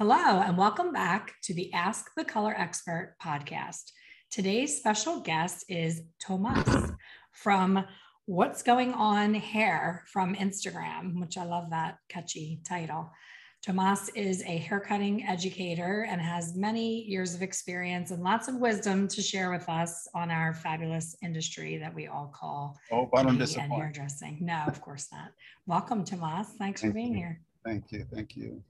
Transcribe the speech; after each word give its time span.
Hello, 0.00 0.40
and 0.40 0.56
welcome 0.56 0.92
back 0.92 1.34
to 1.42 1.52
the 1.52 1.70
Ask 1.74 2.14
the 2.16 2.24
Color 2.24 2.54
Expert 2.56 3.16
podcast. 3.22 3.92
Today's 4.30 4.78
special 4.78 5.20
guest 5.20 5.66
is 5.68 6.04
Tomas 6.18 6.92
from 7.32 7.84
What's 8.24 8.62
Going 8.62 8.94
On 8.94 9.34
Hair 9.34 10.04
from 10.10 10.34
Instagram, 10.36 11.20
which 11.20 11.36
I 11.36 11.44
love 11.44 11.68
that 11.68 11.98
catchy 12.08 12.62
title. 12.66 13.10
Tomas 13.60 14.08
is 14.14 14.42
a 14.44 14.56
haircutting 14.56 15.26
educator 15.26 16.06
and 16.08 16.18
has 16.18 16.56
many 16.56 17.02
years 17.02 17.34
of 17.34 17.42
experience 17.42 18.10
and 18.10 18.22
lots 18.22 18.48
of 18.48 18.54
wisdom 18.54 19.06
to 19.08 19.20
share 19.20 19.50
with 19.52 19.68
us 19.68 20.08
on 20.14 20.30
our 20.30 20.54
fabulous 20.54 21.14
industry 21.22 21.76
that 21.76 21.94
we 21.94 22.06
all 22.06 22.32
call 22.34 22.74
oh, 22.90 23.10
I 23.14 23.22
don't 23.22 23.36
disappoint. 23.36 23.74
hairdressing. 23.74 24.38
No, 24.40 24.64
of 24.66 24.80
course 24.80 25.08
not. 25.12 25.32
Welcome, 25.66 26.04
Tomas. 26.04 26.48
Thanks 26.58 26.80
Thank 26.80 26.92
for 26.92 26.94
being 26.94 27.12
you. 27.12 27.18
here. 27.18 27.40
Thank 27.66 27.92
you. 27.92 28.06
Thank 28.10 28.34
you. 28.34 28.62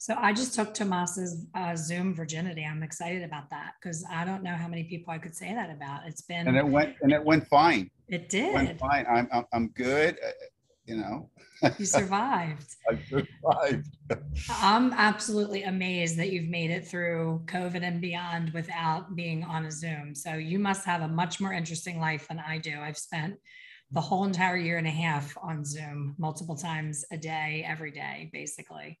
So 0.00 0.16
I 0.18 0.32
just 0.32 0.54
took 0.54 0.72
Tomas's 0.72 1.44
uh, 1.54 1.76
Zoom 1.76 2.14
virginity. 2.14 2.64
I'm 2.64 2.82
excited 2.82 3.22
about 3.22 3.50
that 3.50 3.74
because 3.78 4.02
I 4.10 4.24
don't 4.24 4.42
know 4.42 4.54
how 4.54 4.66
many 4.66 4.84
people 4.84 5.12
I 5.12 5.18
could 5.18 5.36
say 5.36 5.52
that 5.52 5.68
about. 5.68 6.06
It's 6.06 6.22
been 6.22 6.48
and 6.48 6.56
it 6.56 6.66
went 6.66 6.96
and 7.02 7.12
it 7.12 7.22
went 7.22 7.46
fine. 7.46 7.90
It 8.08 8.30
did. 8.30 8.48
It 8.48 8.54
went 8.54 8.78
fine. 8.78 9.04
I'm 9.06 9.28
I'm, 9.30 9.44
I'm 9.52 9.68
good. 9.68 10.16
Uh, 10.26 10.30
you 10.86 10.96
know. 10.96 11.28
You 11.78 11.84
survived. 11.84 12.76
I 12.90 12.98
survived. 13.10 13.88
I'm 14.48 14.94
absolutely 14.94 15.64
amazed 15.64 16.16
that 16.16 16.32
you've 16.32 16.48
made 16.48 16.70
it 16.70 16.88
through 16.88 17.42
COVID 17.44 17.82
and 17.82 18.00
beyond 18.00 18.54
without 18.54 19.14
being 19.14 19.44
on 19.44 19.66
a 19.66 19.70
Zoom. 19.70 20.14
So 20.14 20.32
you 20.32 20.58
must 20.58 20.86
have 20.86 21.02
a 21.02 21.08
much 21.08 21.42
more 21.42 21.52
interesting 21.52 22.00
life 22.00 22.26
than 22.28 22.38
I 22.40 22.56
do. 22.56 22.80
I've 22.80 22.96
spent 22.96 23.34
the 23.90 24.00
whole 24.00 24.24
entire 24.24 24.56
year 24.56 24.78
and 24.78 24.86
a 24.86 24.90
half 24.90 25.36
on 25.42 25.62
Zoom 25.62 26.14
multiple 26.16 26.56
times 26.56 27.04
a 27.12 27.18
day, 27.18 27.66
every 27.68 27.90
day, 27.90 28.30
basically. 28.32 28.98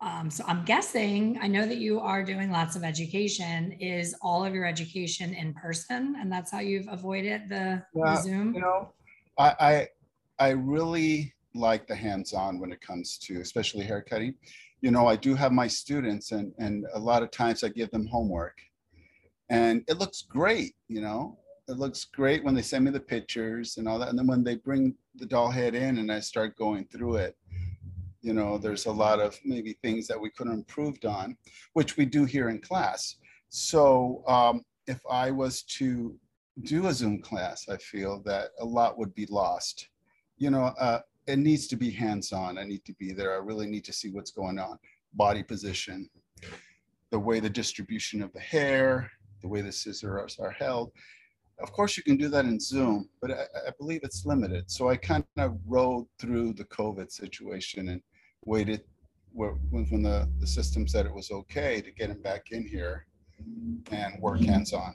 Um, 0.00 0.30
so 0.30 0.44
I'm 0.46 0.64
guessing, 0.64 1.38
I 1.40 1.46
know 1.46 1.66
that 1.66 1.78
you 1.78 2.00
are 2.00 2.22
doing 2.22 2.50
lots 2.50 2.76
of 2.76 2.84
education. 2.84 3.72
Is 3.80 4.14
all 4.20 4.44
of 4.44 4.52
your 4.54 4.66
education 4.66 5.32
in 5.32 5.54
person, 5.54 6.16
and 6.20 6.30
that's 6.30 6.50
how 6.50 6.60
you've 6.60 6.88
avoided 6.88 7.48
the, 7.48 7.82
yeah, 7.94 8.14
the 8.14 8.16
Zoom? 8.16 8.54
You 8.54 8.60
know, 8.60 8.92
I, 9.38 9.88
I 10.38 10.46
I 10.46 10.50
really 10.50 11.32
like 11.54 11.86
the 11.86 11.94
hands-on 11.94 12.58
when 12.58 12.72
it 12.72 12.80
comes 12.80 13.16
to 13.18 13.40
especially 13.40 13.84
haircutting. 13.84 14.34
You 14.82 14.90
know, 14.90 15.06
I 15.06 15.16
do 15.16 15.34
have 15.34 15.52
my 15.52 15.68
students, 15.68 16.32
and 16.32 16.52
and 16.58 16.84
a 16.94 16.98
lot 16.98 17.22
of 17.22 17.30
times 17.30 17.64
I 17.64 17.68
give 17.68 17.90
them 17.90 18.06
homework, 18.06 18.58
and 19.48 19.84
it 19.88 19.98
looks 19.98 20.22
great. 20.22 20.74
You 20.88 21.00
know, 21.00 21.38
it 21.68 21.78
looks 21.78 22.04
great 22.04 22.44
when 22.44 22.54
they 22.54 22.62
send 22.62 22.84
me 22.84 22.90
the 22.90 23.00
pictures 23.00 23.78
and 23.78 23.88
all 23.88 23.98
that, 24.00 24.08
and 24.08 24.18
then 24.18 24.26
when 24.26 24.44
they 24.44 24.56
bring 24.56 24.96
the 25.14 25.26
doll 25.26 25.50
head 25.50 25.74
in 25.74 25.98
and 25.98 26.10
I 26.10 26.20
start 26.20 26.56
going 26.56 26.86
through 26.86 27.16
it 27.16 27.36
you 28.24 28.32
know, 28.32 28.56
there's 28.56 28.86
a 28.86 28.90
lot 28.90 29.20
of 29.20 29.38
maybe 29.44 29.76
things 29.82 30.06
that 30.06 30.18
we 30.18 30.30
could 30.30 30.46
have 30.46 30.56
improved 30.56 31.04
on, 31.04 31.36
which 31.74 31.98
we 31.98 32.06
do 32.06 32.24
here 32.24 32.48
in 32.48 32.58
class. 32.58 33.16
So 33.50 34.24
um, 34.26 34.62
if 34.86 34.98
I 35.10 35.30
was 35.30 35.62
to 35.78 36.16
do 36.62 36.86
a 36.86 36.92
Zoom 36.94 37.20
class, 37.20 37.68
I 37.68 37.76
feel 37.76 38.22
that 38.24 38.48
a 38.60 38.64
lot 38.64 38.96
would 38.96 39.14
be 39.14 39.26
lost. 39.26 39.88
You 40.38 40.50
know, 40.50 40.72
uh, 40.80 41.00
it 41.26 41.38
needs 41.38 41.66
to 41.68 41.76
be 41.76 41.90
hands-on. 41.90 42.56
I 42.56 42.64
need 42.64 42.86
to 42.86 42.94
be 42.94 43.12
there. 43.12 43.34
I 43.34 43.44
really 43.44 43.66
need 43.66 43.84
to 43.84 43.92
see 43.92 44.08
what's 44.08 44.30
going 44.30 44.58
on. 44.58 44.78
Body 45.12 45.42
position, 45.42 46.08
the 47.10 47.18
way 47.18 47.40
the 47.40 47.50
distribution 47.50 48.22
of 48.22 48.32
the 48.32 48.40
hair, 48.40 49.10
the 49.42 49.48
way 49.48 49.60
the 49.60 49.70
scissors 49.70 50.38
are 50.40 50.50
held. 50.50 50.92
Of 51.62 51.72
course, 51.72 51.98
you 51.98 52.02
can 52.02 52.16
do 52.16 52.28
that 52.28 52.46
in 52.46 52.58
Zoom, 52.58 53.10
but 53.20 53.30
I, 53.30 53.42
I 53.68 53.70
believe 53.78 54.00
it's 54.02 54.24
limited. 54.24 54.70
So 54.70 54.88
I 54.88 54.96
kind 54.96 55.24
of 55.36 55.58
rode 55.66 56.06
through 56.18 56.54
the 56.54 56.64
COVID 56.64 57.12
situation 57.12 57.90
and 57.90 58.00
waited 58.46 58.82
when, 59.32 59.58
when 59.70 60.02
the, 60.02 60.28
the 60.38 60.46
system 60.46 60.86
said 60.86 61.06
it 61.06 61.14
was 61.14 61.30
okay 61.30 61.80
to 61.80 61.90
get 61.90 62.10
him 62.10 62.22
back 62.22 62.52
in 62.52 62.66
here 62.66 63.06
and 63.90 64.20
work 64.20 64.40
hands-on. 64.40 64.94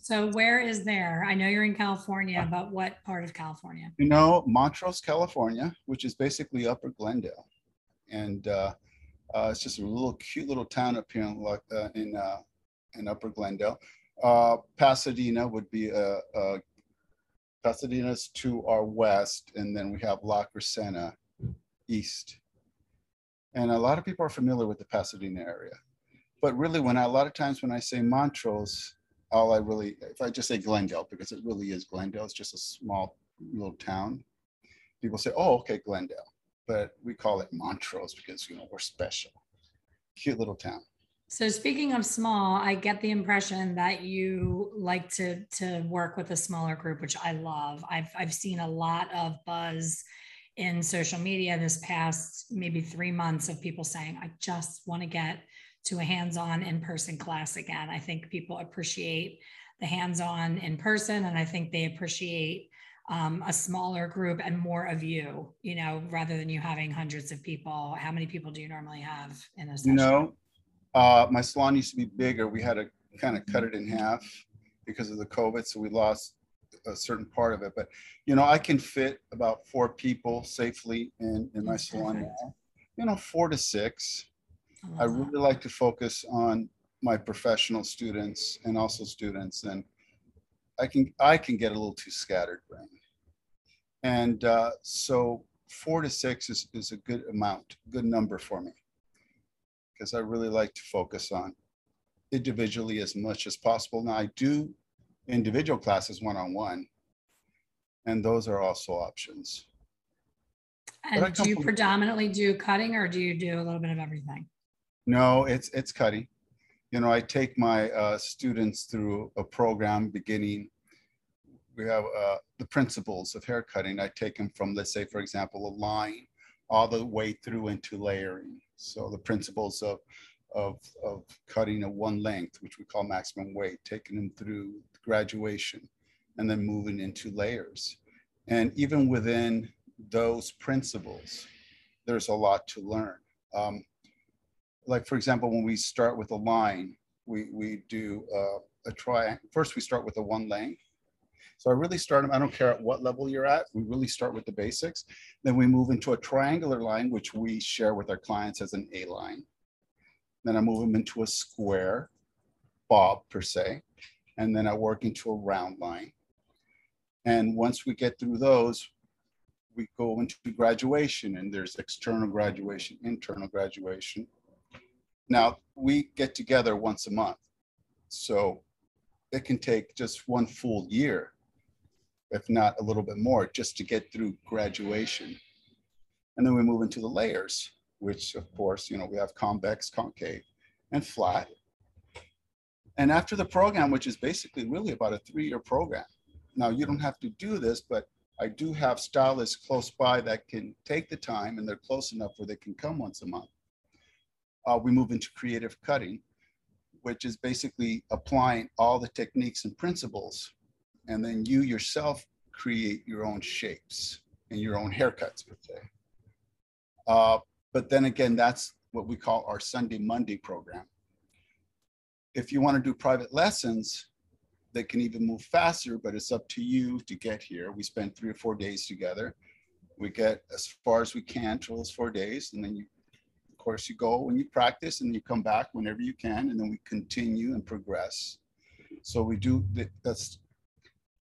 So 0.00 0.30
where 0.30 0.60
is 0.60 0.84
there? 0.84 1.24
I 1.28 1.34
know 1.34 1.48
you're 1.48 1.64
in 1.64 1.74
California, 1.74 2.48
but 2.50 2.70
what 2.70 3.04
part 3.04 3.24
of 3.24 3.34
California? 3.34 3.92
You 3.98 4.06
know, 4.08 4.42
Montrose, 4.46 5.02
California, 5.02 5.74
which 5.84 6.06
is 6.06 6.14
basically 6.14 6.66
Upper 6.66 6.94
Glendale. 6.98 7.46
And 8.10 8.48
uh, 8.48 8.72
uh, 9.34 9.48
it's 9.50 9.60
just 9.60 9.78
a 9.78 9.84
little 9.84 10.14
cute 10.14 10.48
little 10.48 10.64
town 10.64 10.96
up 10.96 11.12
here 11.12 11.22
in, 11.22 11.44
uh, 11.46 11.88
in, 11.94 12.16
uh, 12.16 12.38
in 12.94 13.06
Upper 13.06 13.28
Glendale. 13.28 13.78
Uh, 14.22 14.56
Pasadena 14.78 15.46
would 15.46 15.70
be 15.70 15.90
a, 15.90 16.18
a 16.34 16.62
Pasadena's 17.62 18.28
to 18.28 18.64
our 18.66 18.84
west, 18.84 19.52
and 19.56 19.76
then 19.76 19.92
we 19.92 20.00
have 20.00 20.20
La 20.22 20.44
Crescenta 20.44 21.12
east. 21.88 22.38
And 23.54 23.70
a 23.70 23.78
lot 23.78 23.98
of 23.98 24.04
people 24.04 24.24
are 24.24 24.30
familiar 24.30 24.66
with 24.66 24.78
the 24.78 24.84
Pasadena 24.84 25.40
area. 25.40 25.74
But 26.40 26.56
really, 26.56 26.80
when 26.80 26.96
I, 26.96 27.04
a 27.04 27.08
lot 27.08 27.26
of 27.26 27.34
times 27.34 27.62
when 27.62 27.72
I 27.72 27.80
say 27.80 28.00
Montrose, 28.00 28.94
all 29.30 29.52
I 29.52 29.58
really, 29.58 29.96
if 30.02 30.20
I 30.20 30.30
just 30.30 30.48
say 30.48 30.58
Glendale, 30.58 31.08
because 31.10 31.32
it 31.32 31.40
really 31.44 31.70
is 31.72 31.84
Glendale, 31.84 32.24
it's 32.24 32.32
just 32.32 32.54
a 32.54 32.58
small 32.58 33.18
little 33.52 33.74
town. 33.74 34.22
People 35.02 35.18
say, 35.18 35.32
oh, 35.36 35.58
okay, 35.58 35.80
Glendale. 35.84 36.16
But 36.66 36.92
we 37.02 37.14
call 37.14 37.40
it 37.40 37.48
Montrose 37.52 38.14
because, 38.14 38.48
you 38.48 38.56
know, 38.56 38.68
we're 38.70 38.78
special. 38.78 39.30
Cute 40.16 40.38
little 40.38 40.54
town. 40.54 40.80
So 41.30 41.48
speaking 41.50 41.92
of 41.92 42.06
small, 42.06 42.56
I 42.56 42.74
get 42.74 43.02
the 43.02 43.10
impression 43.10 43.74
that 43.74 44.00
you 44.00 44.72
like 44.74 45.10
to 45.14 45.44
to 45.56 45.84
work 45.86 46.16
with 46.16 46.30
a 46.30 46.36
smaller 46.36 46.74
group, 46.74 47.02
which 47.02 47.18
I 47.22 47.32
love. 47.32 47.84
I've 47.90 48.08
I've 48.18 48.32
seen 48.32 48.60
a 48.60 48.68
lot 48.68 49.12
of 49.14 49.36
buzz 49.44 50.02
in 50.58 50.82
social 50.82 51.20
media 51.20 51.56
this 51.56 51.78
past 51.78 52.46
maybe 52.50 52.80
three 52.80 53.12
months 53.12 53.48
of 53.48 53.60
people 53.60 53.84
saying, 53.84 54.18
I 54.20 54.32
just 54.40 54.82
want 54.86 55.02
to 55.02 55.06
get 55.06 55.44
to 55.84 56.00
a 56.00 56.02
hands 56.02 56.36
on 56.36 56.64
in 56.64 56.80
person 56.80 57.16
class 57.16 57.56
again. 57.56 57.88
I 57.88 58.00
think 58.00 58.28
people 58.28 58.58
appreciate 58.58 59.38
the 59.80 59.86
hands 59.86 60.20
on 60.20 60.58
in 60.58 60.76
person, 60.76 61.24
and 61.24 61.38
I 61.38 61.44
think 61.44 61.70
they 61.70 61.84
appreciate 61.86 62.70
um, 63.08 63.44
a 63.46 63.52
smaller 63.52 64.08
group 64.08 64.40
and 64.44 64.58
more 64.58 64.86
of 64.86 65.04
you, 65.04 65.54
you 65.62 65.76
know, 65.76 66.02
rather 66.10 66.36
than 66.36 66.48
you 66.48 66.58
having 66.58 66.90
hundreds 66.90 67.30
of 67.30 67.40
people. 67.44 67.96
How 67.96 68.10
many 68.10 68.26
people 68.26 68.50
do 68.50 68.60
you 68.60 68.68
normally 68.68 69.00
have 69.00 69.40
in 69.56 69.68
a 69.68 69.78
session? 69.78 69.90
You 69.90 69.96
know, 69.96 70.34
uh, 70.92 71.28
my 71.30 71.40
salon 71.40 71.76
used 71.76 71.92
to 71.92 71.96
be 71.96 72.06
bigger. 72.06 72.48
We 72.48 72.60
had 72.60 72.74
to 72.74 72.90
kind 73.20 73.36
of 73.36 73.46
cut 73.46 73.62
it 73.62 73.74
in 73.74 73.86
half 73.86 74.26
because 74.86 75.08
of 75.10 75.18
the 75.18 75.26
COVID. 75.26 75.64
So 75.66 75.78
we 75.78 75.88
lost 75.88 76.34
a 76.88 76.96
certain 76.96 77.26
part 77.26 77.52
of 77.54 77.62
it. 77.62 77.72
But 77.76 77.88
you 78.26 78.34
know, 78.34 78.44
I 78.44 78.58
can 78.58 78.78
fit 78.78 79.20
about 79.32 79.66
four 79.66 79.88
people 79.90 80.44
safely 80.44 81.12
in 81.20 81.50
in 81.54 81.64
my 81.64 81.76
salon 81.76 82.22
now. 82.22 82.54
You 82.96 83.06
know, 83.06 83.16
four 83.16 83.48
to 83.48 83.56
six. 83.56 84.26
I, 84.98 85.02
I 85.02 85.06
really 85.06 85.40
like 85.48 85.60
to 85.62 85.68
focus 85.68 86.24
on 86.30 86.68
my 87.02 87.16
professional 87.16 87.84
students 87.84 88.58
and 88.64 88.76
also 88.76 89.04
students, 89.04 89.64
and 89.64 89.84
I 90.80 90.86
can 90.86 91.12
I 91.20 91.38
can 91.38 91.56
get 91.56 91.72
a 91.72 91.74
little 91.74 91.94
too 91.94 92.10
scattered 92.10 92.62
brain, 92.68 92.88
and 94.02 94.42
uh, 94.44 94.70
so 94.82 95.44
four 95.68 96.02
to 96.02 96.10
six 96.10 96.50
is 96.50 96.68
is 96.72 96.92
a 96.92 96.96
good 96.98 97.22
amount, 97.30 97.76
good 97.90 98.04
number 98.04 98.38
for 98.38 98.60
me, 98.60 98.72
because 99.92 100.14
I 100.14 100.20
really 100.20 100.48
like 100.48 100.74
to 100.74 100.82
focus 100.92 101.30
on 101.32 101.54
individually 102.32 102.98
as 102.98 103.16
much 103.16 103.46
as 103.46 103.56
possible. 103.56 104.02
Now 104.02 104.18
I 104.18 104.28
do 104.36 104.74
individual 105.28 105.78
classes 105.78 106.22
one-on-one. 106.22 106.86
And 108.06 108.24
those 108.24 108.48
are 108.48 108.60
also 108.60 108.92
options. 108.92 109.66
And 111.10 111.32
do 111.34 111.48
you 111.48 111.54
from, 111.56 111.64
predominantly 111.64 112.28
do 112.28 112.54
cutting 112.54 112.94
or 112.96 113.06
do 113.08 113.20
you 113.20 113.38
do 113.38 113.56
a 113.56 113.62
little 113.62 113.78
bit 113.78 113.90
of 113.90 113.98
everything? 113.98 114.46
No, 115.06 115.44
it's 115.44 115.68
it's 115.70 115.92
cutting. 115.92 116.26
You 116.90 117.00
know, 117.00 117.12
I 117.12 117.20
take 117.20 117.58
my 117.58 117.90
uh, 117.90 118.18
students 118.18 118.84
through 118.84 119.30
a 119.36 119.44
program 119.44 120.08
beginning. 120.08 120.70
We 121.76 121.84
have 121.84 122.04
uh, 122.04 122.36
the 122.58 122.66
principles 122.66 123.34
of 123.34 123.44
hair 123.44 123.62
cutting. 123.62 124.00
I 124.00 124.10
take 124.16 124.36
them 124.36 124.50
from, 124.54 124.74
let's 124.74 124.92
say, 124.92 125.04
for 125.04 125.20
example, 125.20 125.68
a 125.68 125.72
line 125.78 126.26
all 126.68 126.88
the 126.88 127.04
way 127.04 127.32
through 127.44 127.68
into 127.68 127.96
layering. 127.96 128.58
So 128.76 129.08
the 129.10 129.18
principles 129.18 129.82
of 129.82 129.98
of, 130.54 130.78
of 131.04 131.24
cutting 131.46 131.84
a 131.84 131.88
one 131.88 132.22
length, 132.22 132.62
which 132.62 132.78
we 132.78 132.84
call 132.84 133.04
maximum 133.04 133.54
weight, 133.54 133.78
taking 133.84 134.16
them 134.16 134.30
through 134.36 134.72
graduation, 135.08 135.80
and 136.36 136.44
then 136.48 136.70
moving 136.74 137.00
into 137.00 137.30
layers. 137.42 137.96
And 138.48 138.72
even 138.76 139.08
within 139.08 139.68
those 140.10 140.52
principles, 140.66 141.46
there's 142.06 142.28
a 142.28 142.34
lot 142.46 142.68
to 142.68 142.80
learn. 142.94 143.18
Um, 143.54 143.84
like, 144.86 145.06
for 145.06 145.16
example, 145.16 145.50
when 145.50 145.64
we 145.64 145.76
start 145.76 146.14
with 146.20 146.30
a 146.30 146.40
line, 146.54 146.96
we, 147.26 147.48
we 147.52 147.68
do 147.88 148.24
uh, 148.38 148.58
a 148.90 148.92
triangle. 148.92 149.48
First, 149.52 149.76
we 149.76 149.82
start 149.82 150.04
with 150.04 150.16
a 150.18 150.22
one 150.22 150.48
lane. 150.48 150.76
So 151.58 151.70
I 151.70 151.74
really 151.74 151.98
start 151.98 152.22
them, 152.22 152.32
I 152.32 152.38
don't 152.38 152.52
care 152.52 152.70
at 152.70 152.80
what 152.80 153.02
level 153.02 153.28
you're 153.28 153.52
at, 153.58 153.64
we 153.72 153.82
really 153.82 154.06
start 154.06 154.32
with 154.32 154.46
the 154.46 154.52
basics. 154.52 155.04
Then 155.42 155.56
we 155.56 155.66
move 155.66 155.90
into 155.90 156.12
a 156.12 156.16
triangular 156.30 156.80
line, 156.80 157.10
which 157.10 157.34
we 157.34 157.60
share 157.60 157.94
with 157.94 158.08
our 158.10 158.16
clients 158.28 158.60
as 158.60 158.74
an 158.74 158.88
A 158.94 159.04
line. 159.06 159.42
Then 160.44 160.56
I 160.56 160.60
move 160.60 160.80
them 160.80 160.94
into 160.94 161.22
a 161.22 161.26
square, 161.26 162.10
bob 162.88 163.18
per 163.28 163.42
se, 163.42 163.82
and 164.38 164.56
then 164.56 164.66
I 164.66 164.74
work 164.74 165.04
into 165.04 165.30
a 165.30 165.34
round 165.34 165.78
line. 165.78 166.12
And 167.26 167.56
once 167.56 167.84
we 167.84 167.94
get 167.94 168.18
through 168.18 168.38
those, 168.38 168.88
we 169.76 169.88
go 169.98 170.18
into 170.20 170.36
graduation 170.56 171.36
and 171.36 171.52
there's 171.52 171.76
external 171.76 172.28
graduation, 172.28 172.96
internal 173.02 173.48
graduation. 173.48 174.26
Now 175.28 175.58
we 175.74 176.10
get 176.16 176.34
together 176.34 176.74
once 176.76 177.06
a 177.06 177.10
month. 177.10 177.36
So 178.08 178.62
it 179.32 179.44
can 179.44 179.58
take 179.58 179.94
just 179.94 180.26
one 180.26 180.46
full 180.46 180.86
year, 180.88 181.32
if 182.30 182.48
not 182.48 182.76
a 182.80 182.82
little 182.82 183.02
bit 183.02 183.18
more, 183.18 183.46
just 183.46 183.76
to 183.76 183.84
get 183.84 184.10
through 184.12 184.38
graduation. 184.46 185.38
And 186.36 186.46
then 186.46 186.54
we 186.54 186.62
move 186.62 186.82
into 186.82 187.00
the 187.00 187.08
layers, 187.08 187.70
which 187.98 188.36
of 188.36 188.50
course, 188.56 188.88
you 188.88 188.96
know, 188.96 189.06
we 189.10 189.18
have 189.18 189.34
convex, 189.34 189.90
concave, 189.90 190.44
and 190.92 191.04
flat. 191.04 191.48
And 192.98 193.12
after 193.12 193.36
the 193.36 193.44
program, 193.44 193.90
which 193.92 194.08
is 194.08 194.16
basically 194.16 194.68
really 194.68 194.92
about 194.92 195.12
a 195.12 195.18
three-year 195.18 195.60
program. 195.60 196.04
Now 196.56 196.70
you 196.70 196.84
don't 196.84 196.98
have 196.98 197.18
to 197.20 197.30
do 197.30 197.58
this, 197.58 197.80
but 197.80 198.08
I 198.40 198.48
do 198.48 198.72
have 198.72 198.98
stylists 198.98 199.54
close 199.54 199.90
by 199.90 200.20
that 200.22 200.48
can 200.48 200.74
take 200.84 201.08
the 201.08 201.16
time 201.16 201.58
and 201.58 201.66
they're 201.66 201.76
close 201.76 202.12
enough 202.12 202.32
where 202.36 202.46
they 202.46 202.56
can 202.56 202.74
come 202.74 202.98
once 202.98 203.22
a 203.22 203.26
month. 203.26 203.50
Uh, 204.66 204.78
we 204.82 204.90
move 204.90 205.12
into 205.12 205.30
creative 205.34 205.80
cutting, 205.82 206.20
which 207.02 207.24
is 207.24 207.36
basically 207.36 208.04
applying 208.10 208.68
all 208.78 208.98
the 208.98 209.08
techniques 209.08 209.64
and 209.64 209.78
principles. 209.78 210.54
And 211.06 211.24
then 211.24 211.46
you 211.46 211.62
yourself 211.62 212.26
create 212.52 213.06
your 213.06 213.24
own 213.24 213.40
shapes 213.40 214.20
and 214.50 214.60
your 214.60 214.76
own 214.76 214.92
haircuts 214.92 215.46
per 215.46 215.56
se. 215.60 215.74
Uh, 217.06 217.38
but 217.72 217.88
then 217.88 218.06
again, 218.06 218.34
that's 218.34 218.74
what 218.90 219.06
we 219.06 219.16
call 219.16 219.44
our 219.46 219.60
Sunday 219.60 219.98
Monday 219.98 220.36
program. 220.36 220.84
If 222.38 222.52
you 222.52 222.60
want 222.60 222.76
to 222.76 222.80
do 222.80 222.94
private 222.94 223.34
lessons, 223.34 224.06
they 224.72 224.84
can 224.84 225.00
even 225.00 225.26
move 225.26 225.42
faster, 225.42 225.98
but 225.98 226.14
it's 226.14 226.30
up 226.30 226.48
to 226.50 226.62
you 226.62 227.00
to 227.00 227.16
get 227.16 227.42
here. 227.42 227.72
We 227.72 227.82
spend 227.82 228.14
three 228.14 228.30
or 228.30 228.34
four 228.34 228.54
days 228.54 228.86
together. 228.86 229.34
We 229.98 230.10
get 230.10 230.44
as 230.54 230.68
far 230.84 231.02
as 231.02 231.16
we 231.16 231.22
can 231.22 231.58
to 231.58 231.74
those 231.74 231.90
four 231.90 232.12
days, 232.12 232.52
and 232.52 232.62
then 232.62 232.76
you, 232.76 232.84
of 233.50 233.58
course, 233.58 233.88
you 233.88 233.96
go 233.96 234.28
and 234.28 234.38
you 234.38 234.44
practice, 234.52 235.00
and 235.00 235.12
you 235.12 235.20
come 235.20 235.42
back 235.42 235.70
whenever 235.72 236.00
you 236.00 236.14
can, 236.14 236.50
and 236.50 236.60
then 236.60 236.70
we 236.70 236.78
continue 236.86 237.54
and 237.54 237.66
progress. 237.66 238.38
So 239.02 239.20
we 239.20 239.34
do 239.34 239.64
that's 240.04 240.38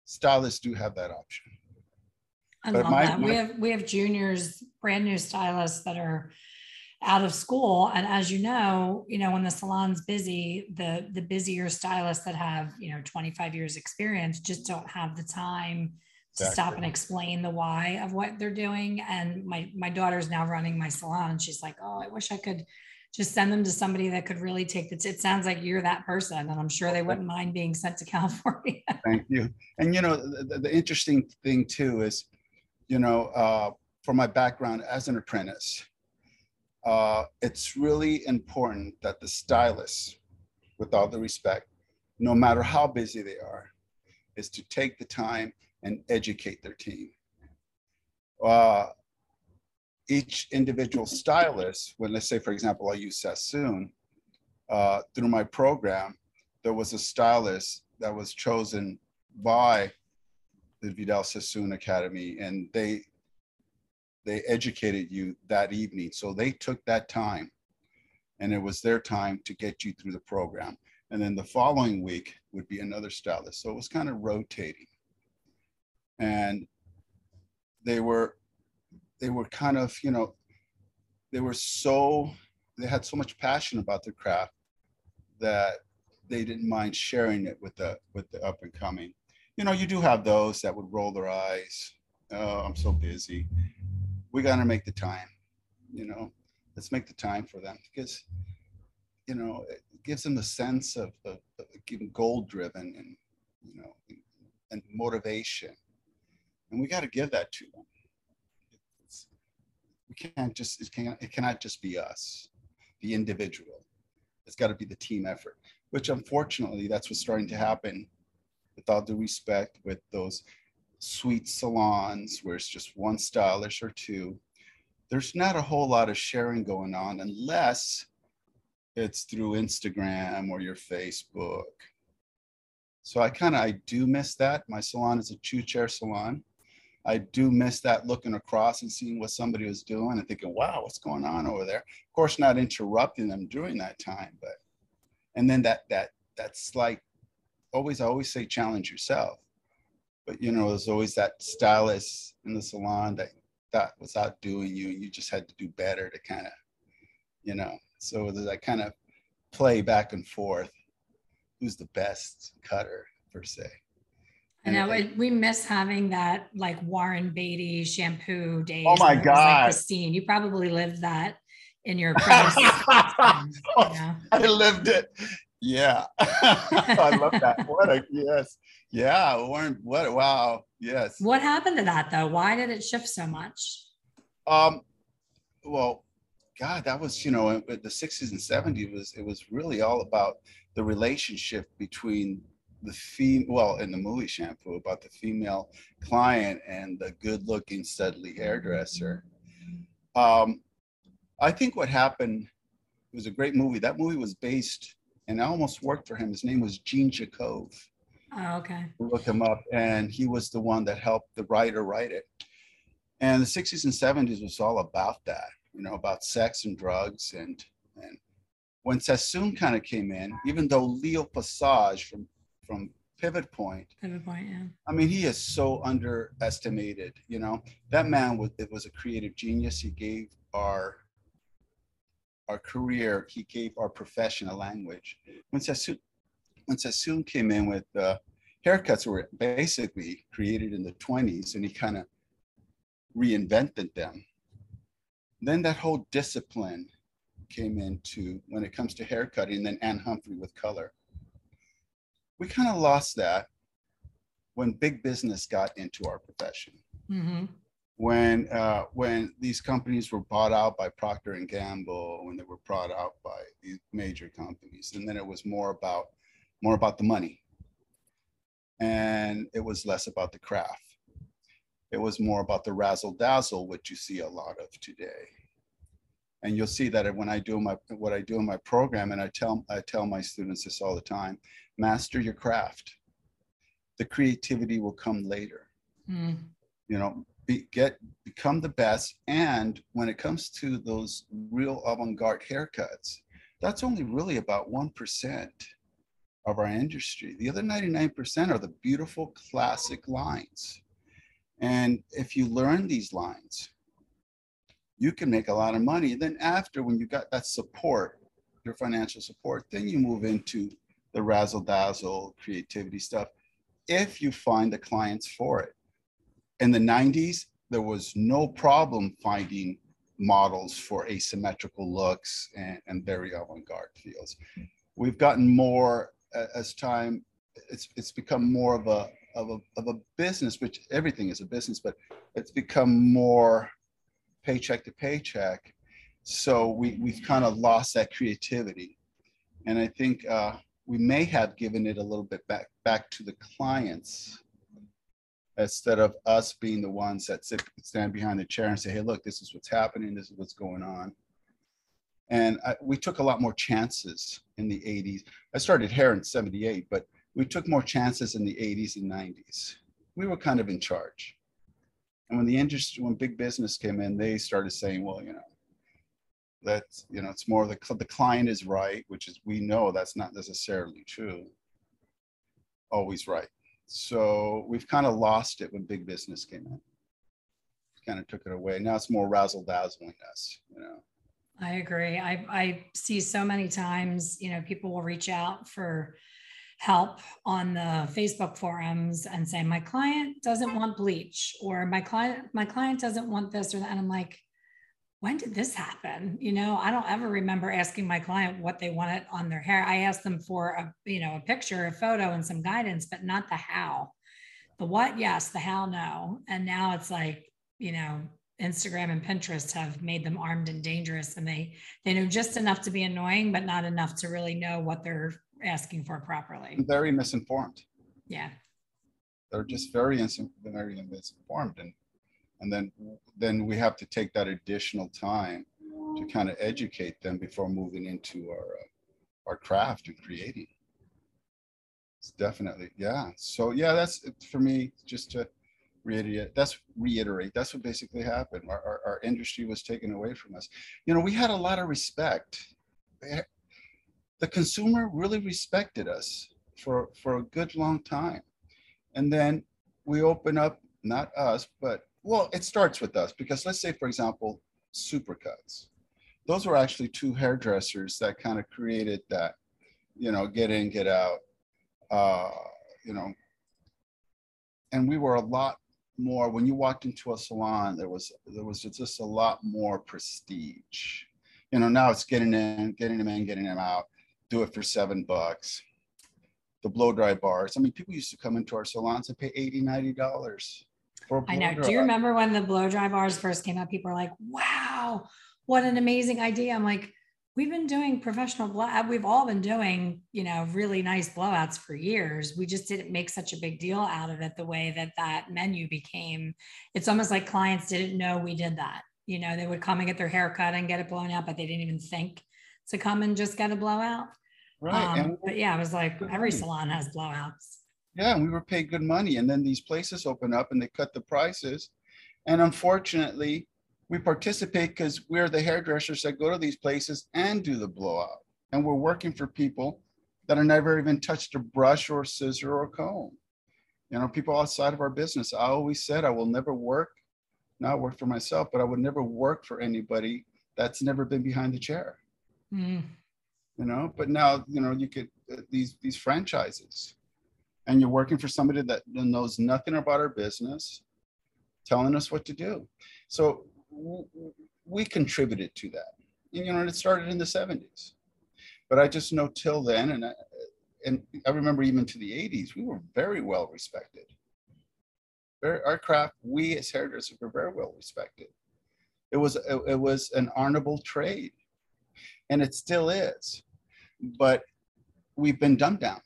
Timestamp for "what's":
117.10-117.20, 140.84-141.00, 349.54-349.70, 350.38-350.54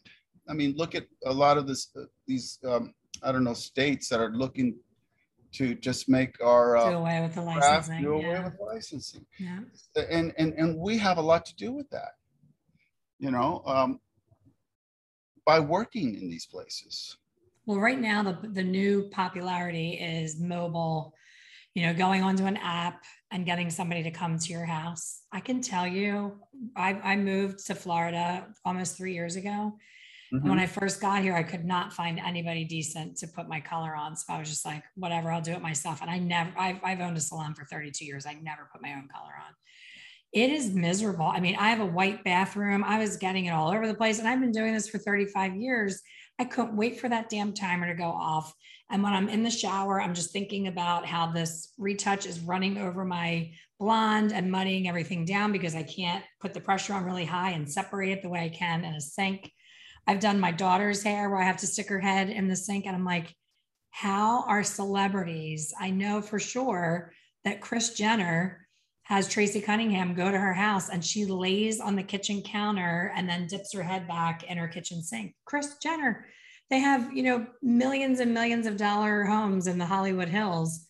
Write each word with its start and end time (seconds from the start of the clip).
I 0.48 0.54
mean, 0.54 0.76
look 0.78 0.96
at 0.96 1.06
a 1.26 1.34
lot 1.34 1.58
of 1.58 1.68
this, 1.68 1.90
uh, 1.96 2.04
these 2.28 2.60
um, 2.68 2.94
I 3.24 3.32
don't 3.32 3.44
know 3.44 3.54
states 3.54 4.10
that 4.10 4.20
are 4.20 4.32
looking 4.32 4.76
to 5.54 5.74
just 5.76 6.10
make 6.10 6.36
our 6.44 6.78
uh, 6.78 6.90
do 6.90 6.98
away 6.98 7.22
with 7.22 7.36
the 7.36 7.42
licensing. 7.42 8.02
Do 8.02 8.20
yeah. 8.22 8.28
away 8.28 8.44
with 8.44 8.54
licensing. 8.60 9.26
Yeah. 9.40 9.60
And 10.10 10.34
and 10.38 10.54
and 10.54 10.78
we 10.78 10.98
have 10.98 11.18
a 11.18 11.22
lot 11.22 11.46
to 11.46 11.56
do 11.56 11.72
with 11.72 11.90
that. 11.90 12.14
You 13.20 13.32
know, 13.32 13.64
um, 13.66 14.00
by 15.46 15.60
working 15.60 16.16
in 16.16 16.30
these 16.30 16.46
places. 16.46 17.18
Well, 17.66 17.80
right 17.80 18.00
now 18.00 18.22
the 18.24 18.50
the 18.50 18.64
new 18.64 19.10
popularity 19.12 19.94
is 19.94 20.40
mobile. 20.40 21.14
You 21.74 21.88
know, 21.88 21.94
going 21.94 22.24
onto 22.24 22.46
an 22.46 22.56
app 22.56 23.04
and 23.32 23.46
getting 23.46 23.70
somebody 23.70 24.02
to 24.04 24.12
come 24.12 24.40
to 24.40 24.50
your 24.50 24.64
house. 24.64 25.24
I 25.34 25.42
can 25.42 25.60
tell 25.60 25.86
you, 25.86 26.40
I, 26.74 26.94
I 26.94 27.16
moved 27.18 27.66
to 27.68 27.76
Florida 27.76 28.48
almost 28.64 28.96
three 28.96 29.14
years 29.14 29.36
ago 29.36 29.74
Mm-hmm. 30.34 30.50
When 30.50 30.60
I 30.60 30.66
first 30.66 31.00
got 31.02 31.22
here, 31.22 31.36
I 31.36 31.44
could 31.44 31.66
not 31.66 31.94
find 31.94 32.20
anybody 32.20 32.66
decent 32.66 33.18
to 33.18 33.28
put 33.28 33.48
my 33.48 33.60
color 33.60 33.96
on. 33.96 34.16
So 34.16 34.34
I 34.34 34.40
was 34.40 34.50
just 34.50 34.66
like, 34.66 34.84
whatever, 34.96 35.32
I'll 35.32 35.42
do 35.42 35.52
it 35.54 35.62
myself. 35.62 36.02
And 36.02 36.10
I 36.10 36.18
never, 36.18 36.52
I've, 36.58 36.80
I've 36.84 37.00
owned 37.00 37.18
a 37.18 37.22
salon 37.22 37.54
for 37.54 37.66
32 37.66 38.06
years. 38.06 38.26
I 38.26 38.34
never 38.34 38.68
put 38.72 38.82
my 38.82 38.94
own 38.94 39.08
color 39.08 39.34
on. 39.36 39.54
It 40.34 40.50
is 40.50 40.74
miserable. 40.74 41.28
I 41.28 41.40
mean, 41.40 41.56
I 41.56 41.70
have 41.70 41.80
a 41.80 41.86
white 41.86 42.24
bathroom. 42.24 42.84
I 42.84 43.00
was 43.00 43.18
getting 43.18 43.46
it 43.46 43.52
all 43.52 43.70
over 43.70 43.88
the 43.88 43.94
place. 43.94 44.20
And 44.20 44.28
I've 44.28 44.42
been 44.42 44.52
doing 44.52 44.74
this 44.74 44.90
for 44.90 44.98
35 44.98 45.56
years. 45.56 46.02
I 46.40 46.44
couldn't 46.44 46.76
wait 46.76 47.00
for 47.00 47.08
that 47.08 47.30
damn 47.30 47.54
timer 47.54 47.88
to 47.88 47.94
go 47.94 48.10
off. 48.10 48.54
And 48.92 49.02
when 49.02 49.14
I'm 49.14 49.30
in 49.30 49.44
the 49.44 49.50
shower, 49.50 50.02
I'm 50.02 50.14
just 50.14 50.32
thinking 50.32 50.68
about 50.68 51.06
how 51.06 51.32
this 51.32 51.74
retouch 51.78 52.26
is 52.26 52.40
running 52.40 52.78
over 52.78 53.06
my 53.06 53.52
blonde 53.80 54.32
and 54.32 54.52
muddying 54.52 54.88
everything 54.88 55.26
down 55.26 55.52
because 55.52 55.76
I 55.76 55.84
can't 55.84 56.24
put 56.40 56.54
the 56.54 56.62
pressure 56.62 56.94
on 56.94 57.04
really 57.04 57.26
high 57.26 57.52
and 57.52 57.72
separate 57.72 58.12
it 58.12 58.22
the 58.22 58.30
way 58.30 58.42
I 58.42 58.50
can 58.50 58.84
in 58.84 58.94
a 58.94 59.02
sink. 59.02 59.52
I've 60.08 60.20
done 60.20 60.40
my 60.40 60.52
daughter's 60.52 61.04
hair 61.04 61.30
where 61.30 61.42
I 61.42 61.46
have 61.46 61.58
to 61.58 61.68
stick 61.68 61.90
her 61.90 62.00
head 62.00 62.30
in 62.30 62.48
the 62.48 62.56
sink. 62.56 62.86
And 62.86 62.96
I'm 62.96 63.06
like, 63.06 63.34
how 63.90 64.44
are 64.44 64.64
celebrities? 64.64 65.74
I 65.80 65.90
know 65.90 66.22
for 66.22 66.40
sure 66.40 67.14
that 67.44 67.62
Kris 67.62 67.94
Jenner 67.94 68.68
has 69.04 69.28
Tracy 69.28 69.62
Cunningham 69.62 70.16
go 70.16 70.32
to 70.32 70.38
her 70.38 70.54
house 70.54 70.90
and 70.90 71.04
she 71.04 71.26
lays 71.26 71.80
on 71.80 71.96
the 71.96 72.04
kitchen 72.04 72.42
counter 72.42 73.14
and 73.16 73.30
then 73.30 73.48
dips 73.48 73.74
her 73.74 73.84
head 73.84 74.08
back 74.08 74.44
in 74.44 74.58
her 74.58 74.68
kitchen 74.68 75.02
sink. 75.02 75.36
Kris 75.46 75.78
Jenner, 75.82 76.26
they 76.70 76.80
have, 76.80 77.14
you 77.14 77.24
know, 77.24 77.46
millions 77.62 78.20
and 78.20 78.34
millions 78.34 78.66
of 78.66 78.78
dollar 78.78 79.24
homes 79.24 79.68
in 79.68 79.78
the 79.78 79.86
Hollywood 79.86 80.28
Hills. 80.28 80.86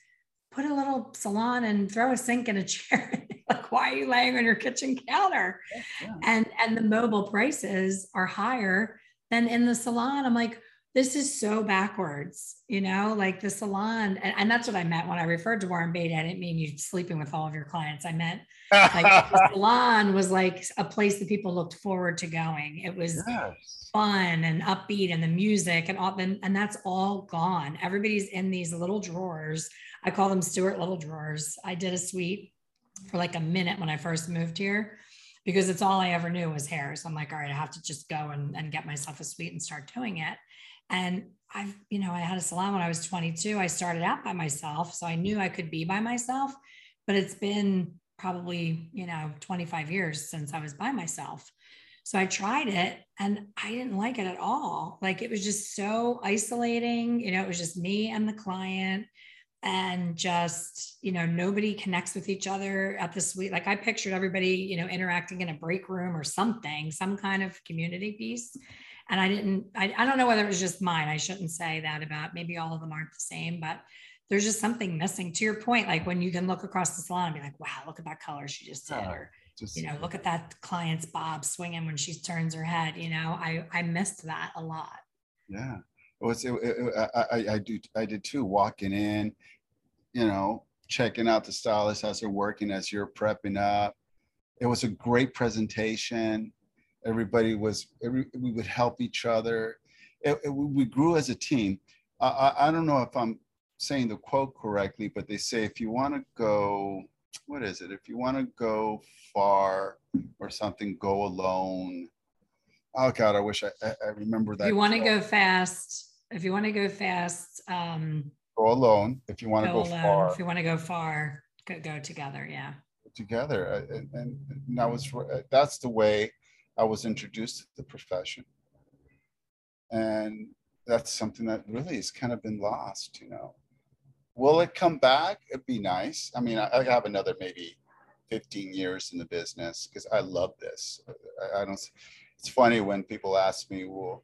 Put 0.51 0.65
a 0.65 0.73
little 0.73 1.13
salon 1.13 1.65
and 1.65 1.91
throw 1.91 2.13
a 2.13 2.17
sink 2.17 2.47
in 2.47 2.57
a 2.57 2.63
chair. 2.65 3.27
like, 3.49 3.71
why 3.71 3.91
are 3.91 3.95
you 3.95 4.09
laying 4.09 4.37
on 4.37 4.45
your 4.45 4.55
kitchen 4.55 4.97
counter? 5.07 5.59
Yeah. 6.01 6.13
And 6.23 6.45
and 6.59 6.77
the 6.77 6.81
mobile 6.81 7.23
prices 7.23 8.09
are 8.15 8.25
higher 8.25 8.99
then 9.31 9.47
in 9.47 9.65
the 9.65 9.75
salon, 9.75 10.25
I'm 10.25 10.33
like, 10.33 10.61
this 10.95 11.17
is 11.17 11.37
so 11.37 11.61
backwards, 11.61 12.55
you 12.69 12.79
know, 12.79 13.13
like 13.17 13.41
the 13.41 13.49
salon. 13.49 14.17
And, 14.23 14.33
and, 14.37 14.49
that's 14.49 14.65
what 14.65 14.77
I 14.77 14.85
meant 14.85 15.09
when 15.09 15.19
I 15.19 15.23
referred 15.23 15.59
to 15.61 15.67
Warren 15.67 15.91
Beatty. 15.91 16.15
I 16.15 16.23
didn't 16.23 16.39
mean 16.39 16.57
you 16.57 16.77
sleeping 16.77 17.19
with 17.19 17.33
all 17.33 17.45
of 17.45 17.53
your 17.53 17.65
clients. 17.65 18.05
I 18.05 18.13
meant 18.13 18.41
like 18.71 19.03
the 19.31 19.49
salon 19.51 20.13
was 20.13 20.31
like 20.31 20.65
a 20.77 20.85
place 20.85 21.19
that 21.19 21.27
people 21.27 21.53
looked 21.53 21.73
forward 21.75 22.17
to 22.19 22.27
going. 22.27 22.79
It 22.85 22.95
was 22.95 23.21
yes. 23.27 23.89
fun 23.91 24.45
and 24.45 24.61
upbeat 24.61 25.13
and 25.13 25.21
the 25.21 25.27
music 25.27 25.89
and 25.89 25.97
all, 25.97 26.15
and, 26.17 26.39
and 26.43 26.55
that's 26.55 26.77
all 26.85 27.23
gone. 27.23 27.77
Everybody's 27.83 28.29
in 28.29 28.49
these 28.49 28.73
little 28.73 29.01
drawers. 29.01 29.69
I 30.05 30.11
call 30.11 30.29
them 30.29 30.41
Stuart 30.41 30.79
little 30.79 30.97
drawers. 30.97 31.57
I 31.65 31.75
did 31.75 31.93
a 31.93 31.97
suite 31.97 32.53
for 33.11 33.17
like 33.17 33.35
a 33.35 33.41
minute 33.41 33.81
when 33.81 33.89
I 33.89 33.97
first 33.97 34.29
moved 34.29 34.57
here 34.57 34.97
because 35.45 35.69
it's 35.69 35.81
all 35.81 35.99
I 36.01 36.09
ever 36.09 36.29
knew 36.29 36.49
was 36.49 36.67
hair. 36.67 36.95
So 36.95 37.07
I'm 37.07 37.15
like, 37.15 37.31
all 37.31 37.39
right, 37.39 37.51
I 37.51 37.53
have 37.53 37.71
to 37.71 37.81
just 37.83 38.09
go 38.09 38.31
and, 38.33 38.55
and 38.55 38.71
get 38.71 38.85
myself 38.85 39.19
a 39.19 39.23
suite 39.23 39.51
and 39.51 39.61
start 39.61 39.91
doing 39.93 40.17
it. 40.17 40.37
And 40.89 41.27
I've, 41.53 41.75
you 41.89 41.99
know, 41.99 42.11
I 42.11 42.19
had 42.19 42.37
a 42.37 42.41
salon 42.41 42.73
when 42.73 42.81
I 42.81 42.87
was 42.87 43.05
22. 43.07 43.57
I 43.57 43.67
started 43.67 44.01
out 44.01 44.23
by 44.23 44.33
myself. 44.33 44.93
So 44.93 45.05
I 45.05 45.15
knew 45.15 45.39
I 45.39 45.49
could 45.49 45.69
be 45.69 45.85
by 45.85 45.99
myself, 45.99 46.51
but 47.05 47.15
it's 47.15 47.35
been 47.35 47.93
probably, 48.17 48.89
you 48.93 49.05
know, 49.05 49.31
25 49.41 49.91
years 49.91 50.29
since 50.29 50.53
I 50.53 50.59
was 50.59 50.73
by 50.73 50.91
myself. 50.91 51.49
So 52.03 52.19
I 52.19 52.25
tried 52.25 52.67
it 52.67 52.99
and 53.19 53.47
I 53.61 53.71
didn't 53.71 53.97
like 53.97 54.19
it 54.19 54.27
at 54.27 54.39
all. 54.39 54.99
Like 55.01 55.21
it 55.21 55.29
was 55.29 55.43
just 55.43 55.75
so 55.75 56.19
isolating. 56.23 57.19
You 57.19 57.31
know, 57.31 57.41
it 57.41 57.47
was 57.47 57.57
just 57.57 57.77
me 57.77 58.11
and 58.11 58.27
the 58.27 58.33
client 58.33 59.07
and 59.63 60.15
just 60.15 60.97
you 61.01 61.11
know 61.11 61.25
nobody 61.25 61.73
connects 61.73 62.13
with 62.13 62.29
each 62.29 62.47
other 62.47 62.95
at 62.97 63.13
the 63.13 63.21
suite. 63.21 63.51
Like 63.51 63.67
i 63.67 63.75
pictured 63.75 64.13
everybody 64.13 64.49
you 64.49 64.77
know 64.77 64.87
interacting 64.87 65.41
in 65.41 65.49
a 65.49 65.53
break 65.53 65.89
room 65.89 66.15
or 66.15 66.23
something 66.23 66.91
some 66.91 67.17
kind 67.17 67.43
of 67.43 67.61
community 67.63 68.13
piece. 68.13 68.55
And 69.09 69.19
i 69.19 69.27
didn't 69.27 69.65
I, 69.75 69.93
I 69.97 70.05
don't 70.05 70.17
know 70.17 70.27
whether 70.27 70.43
it 70.43 70.47
was 70.47 70.59
just 70.59 70.81
mine. 70.81 71.07
I 71.07 71.17
shouldn't 71.17 71.51
say 71.51 71.81
that 71.81 72.03
about 72.03 72.33
maybe 72.33 72.57
all 72.57 72.73
of 72.73 72.81
them 72.81 72.91
aren't 72.91 73.11
the 73.11 73.19
same 73.19 73.59
but 73.59 73.81
there's 74.29 74.43
just 74.43 74.59
something 74.59 74.97
missing. 74.97 75.31
To 75.33 75.43
your 75.43 75.55
point 75.61 75.87
like 75.87 76.05
when 76.05 76.21
you 76.21 76.31
can 76.31 76.47
look 76.47 76.63
across 76.63 76.95
the 76.95 77.01
salon 77.01 77.27
and 77.27 77.35
be 77.35 77.41
like 77.41 77.59
wow 77.59 77.83
look 77.87 77.99
at 77.99 78.05
that 78.05 78.21
color 78.21 78.47
she 78.47 78.65
just 78.65 78.87
did 78.87 78.97
or 78.97 79.31
just, 79.57 79.75
you 79.75 79.87
know 79.87 79.97
look 80.01 80.13
at 80.13 80.23
that 80.25 80.53
client's 80.61 81.05
bob 81.05 81.43
swinging 81.45 81.85
when 81.85 81.97
she 81.97 82.13
turns 82.13 82.53
her 82.53 82.63
head 82.63 82.95
you 82.97 83.09
know? 83.09 83.37
I 83.39 83.65
i 83.73 83.81
missed 83.81 84.25
that 84.25 84.51
a 84.55 84.63
lot. 84.63 84.99
Yeah 85.49 85.77
well, 86.19 86.31
it's, 86.31 86.45
it, 86.45 86.53
it, 86.63 86.93
I, 87.13 87.53
I 87.53 87.57
do 87.59 87.79
I 87.95 88.05
did 88.05 88.23
too. 88.23 88.45
Walking 88.45 88.93
in, 88.93 89.33
you 90.13 90.25
know, 90.25 90.63
checking 90.87 91.27
out 91.27 91.43
the 91.43 91.51
stylist 91.51 92.03
as 92.03 92.19
they're 92.19 92.29
working, 92.29 92.71
as 92.71 92.91
you're 92.91 93.07
prepping 93.07 93.59
up. 93.59 93.95
It 94.61 94.65
was 94.65 94.83
a 94.83 94.89
great 94.89 95.33
presentation. 95.33 96.53
Everybody 97.05 97.55
was, 97.55 97.87
every, 98.03 98.25
we 98.39 98.51
would 98.51 98.65
help 98.65 99.01
each 99.01 99.25
other. 99.25 99.77
It, 100.21 100.39
it, 100.43 100.49
we 100.49 100.85
grew 100.85 101.17
as 101.17 101.29
a 101.29 101.35
team. 101.35 101.79
I, 102.21 102.53
I 102.57 102.71
don't 102.71 102.85
know 102.85 103.01
if 103.01 103.15
I'm 103.15 103.39
saying 103.77 104.07
the 104.07 104.17
quote 104.17 104.55
correctly, 104.55 105.09
but 105.13 105.27
they 105.27 105.37
say 105.37 105.63
if 105.63 105.79
you 105.79 105.91
want 105.91 106.15
to 106.15 106.23
go, 106.35 107.03
what 107.47 107.61
is 107.63 107.81
it? 107.81 107.91
If 107.91 108.07
you 108.07 108.17
want 108.17 108.37
to 108.37 108.47
go 108.57 109.01
far 109.33 109.97
or 110.39 110.49
something, 110.49 110.97
go 110.99 111.25
alone. 111.25 112.07
Oh 112.97 113.11
God, 113.11 113.35
I 113.35 113.39
wish 113.41 113.63
I, 113.63 113.69
I 113.83 114.09
remember 114.15 114.55
that. 114.55 114.65
If 114.65 114.69
you 114.69 114.75
want 114.75 114.93
to 114.93 114.99
go 114.99 115.19
fast, 115.19 116.11
if 116.31 116.43
you 116.43 116.53
want 116.53 116.65
to 116.65 116.71
go 116.71 116.87
fast, 116.87 117.61
um, 117.67 118.31
go 118.57 118.71
alone. 118.71 119.21
If 119.27 119.41
you 119.41 119.49
want 119.49 119.65
to 119.65 119.71
go, 119.73 119.83
go 119.83 119.89
far, 119.89 120.31
if 120.31 120.39
you 120.39 120.45
want 120.45 120.57
to 120.57 120.63
go 120.63 120.77
far, 120.77 121.43
go, 121.65 121.79
go 121.79 121.99
together. 121.99 122.47
Yeah. 122.49 122.73
Together, 123.13 123.85
and, 123.89 124.09
and, 124.13 124.39
and 124.49 124.77
that 124.77 124.89
was 124.89 125.13
uh, 125.13 125.41
that's 125.49 125.77
the 125.77 125.89
way 125.89 126.31
I 126.77 126.83
was 126.83 127.05
introduced 127.05 127.59
to 127.59 127.65
the 127.77 127.83
profession, 127.83 128.43
and 129.91 130.47
that's 130.87 131.13
something 131.13 131.45
that 131.45 131.63
really 131.67 131.95
has 131.95 132.11
kind 132.11 132.31
of 132.33 132.41
been 132.41 132.59
lost. 132.59 133.21
You 133.21 133.29
know, 133.29 133.55
will 134.35 134.61
it 134.61 134.73
come 134.73 134.97
back? 134.97 135.41
It'd 135.49 135.65
be 135.65 135.79
nice. 135.79 136.31
I 136.35 136.39
mean, 136.41 136.59
I, 136.59 136.69
I 136.73 136.83
have 136.83 137.05
another 137.05 137.35
maybe 137.39 137.77
15 138.29 138.73
years 138.73 139.11
in 139.13 139.19
the 139.19 139.25
business 139.25 139.87
because 139.87 140.07
I 140.11 140.19
love 140.19 140.53
this. 140.59 141.01
I, 141.53 141.61
I 141.61 141.65
don't. 141.65 141.79
It's 142.39 142.49
funny 142.49 142.81
when 142.81 143.03
people 143.03 143.37
ask 143.37 143.69
me, 143.71 143.85
well 143.85 144.23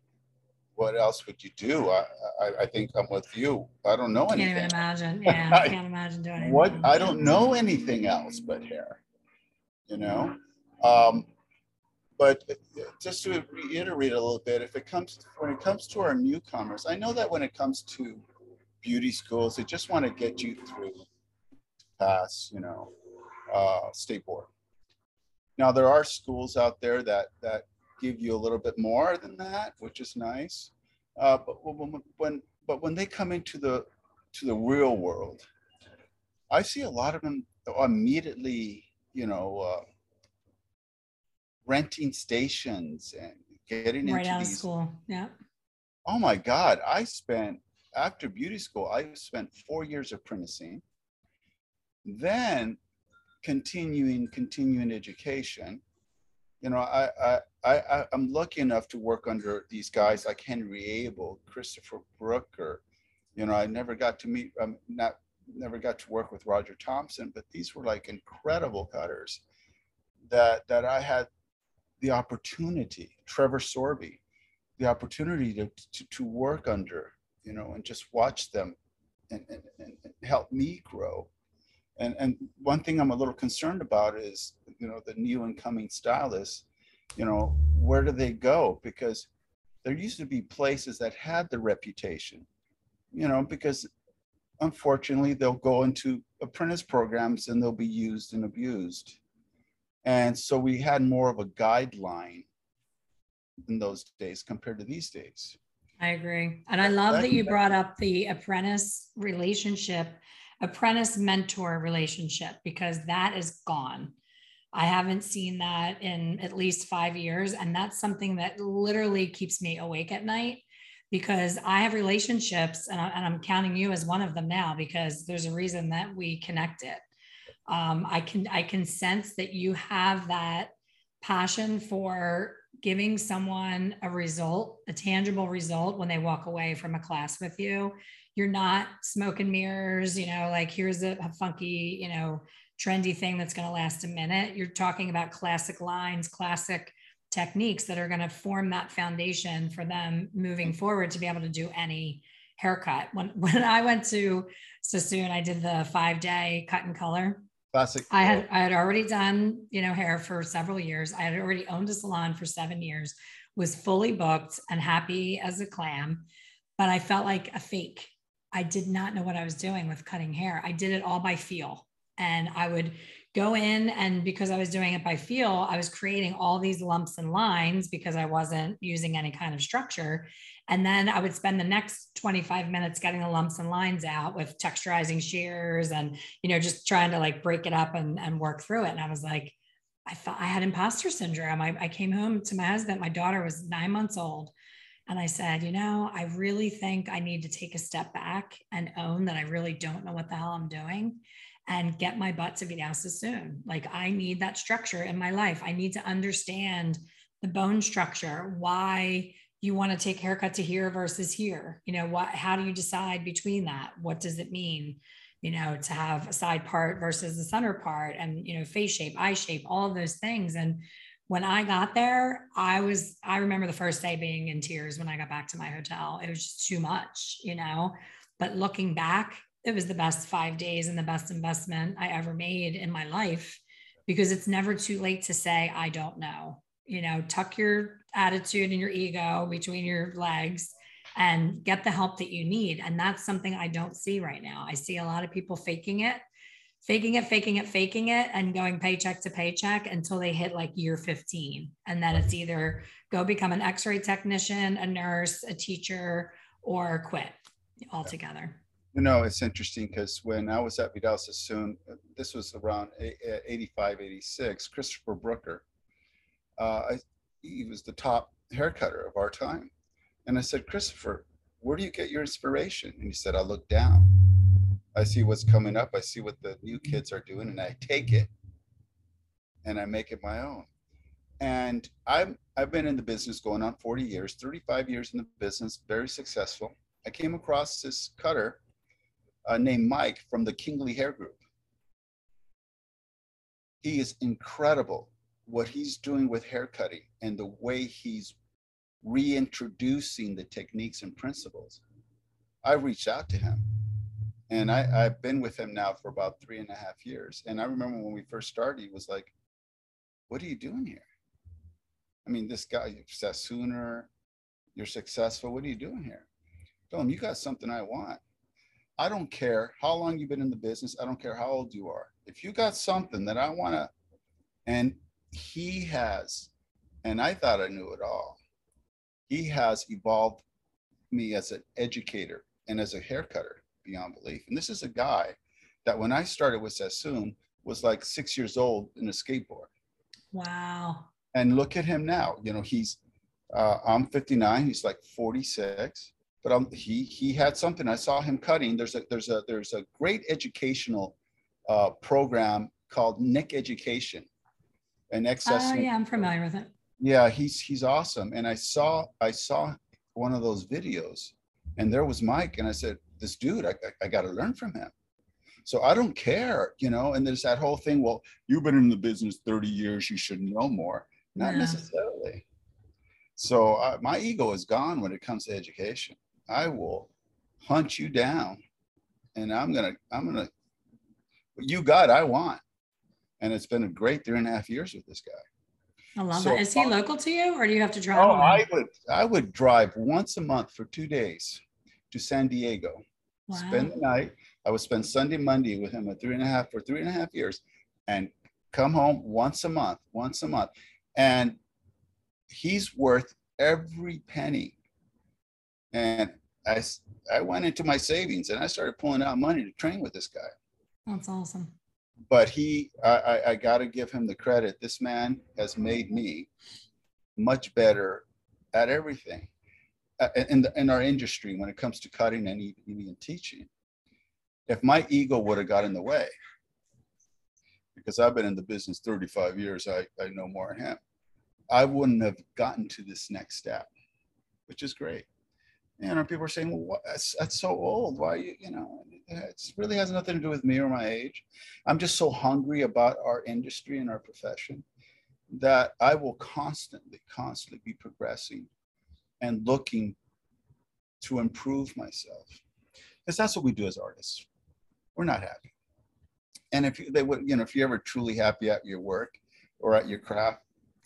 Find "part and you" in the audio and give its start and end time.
217.73-218.59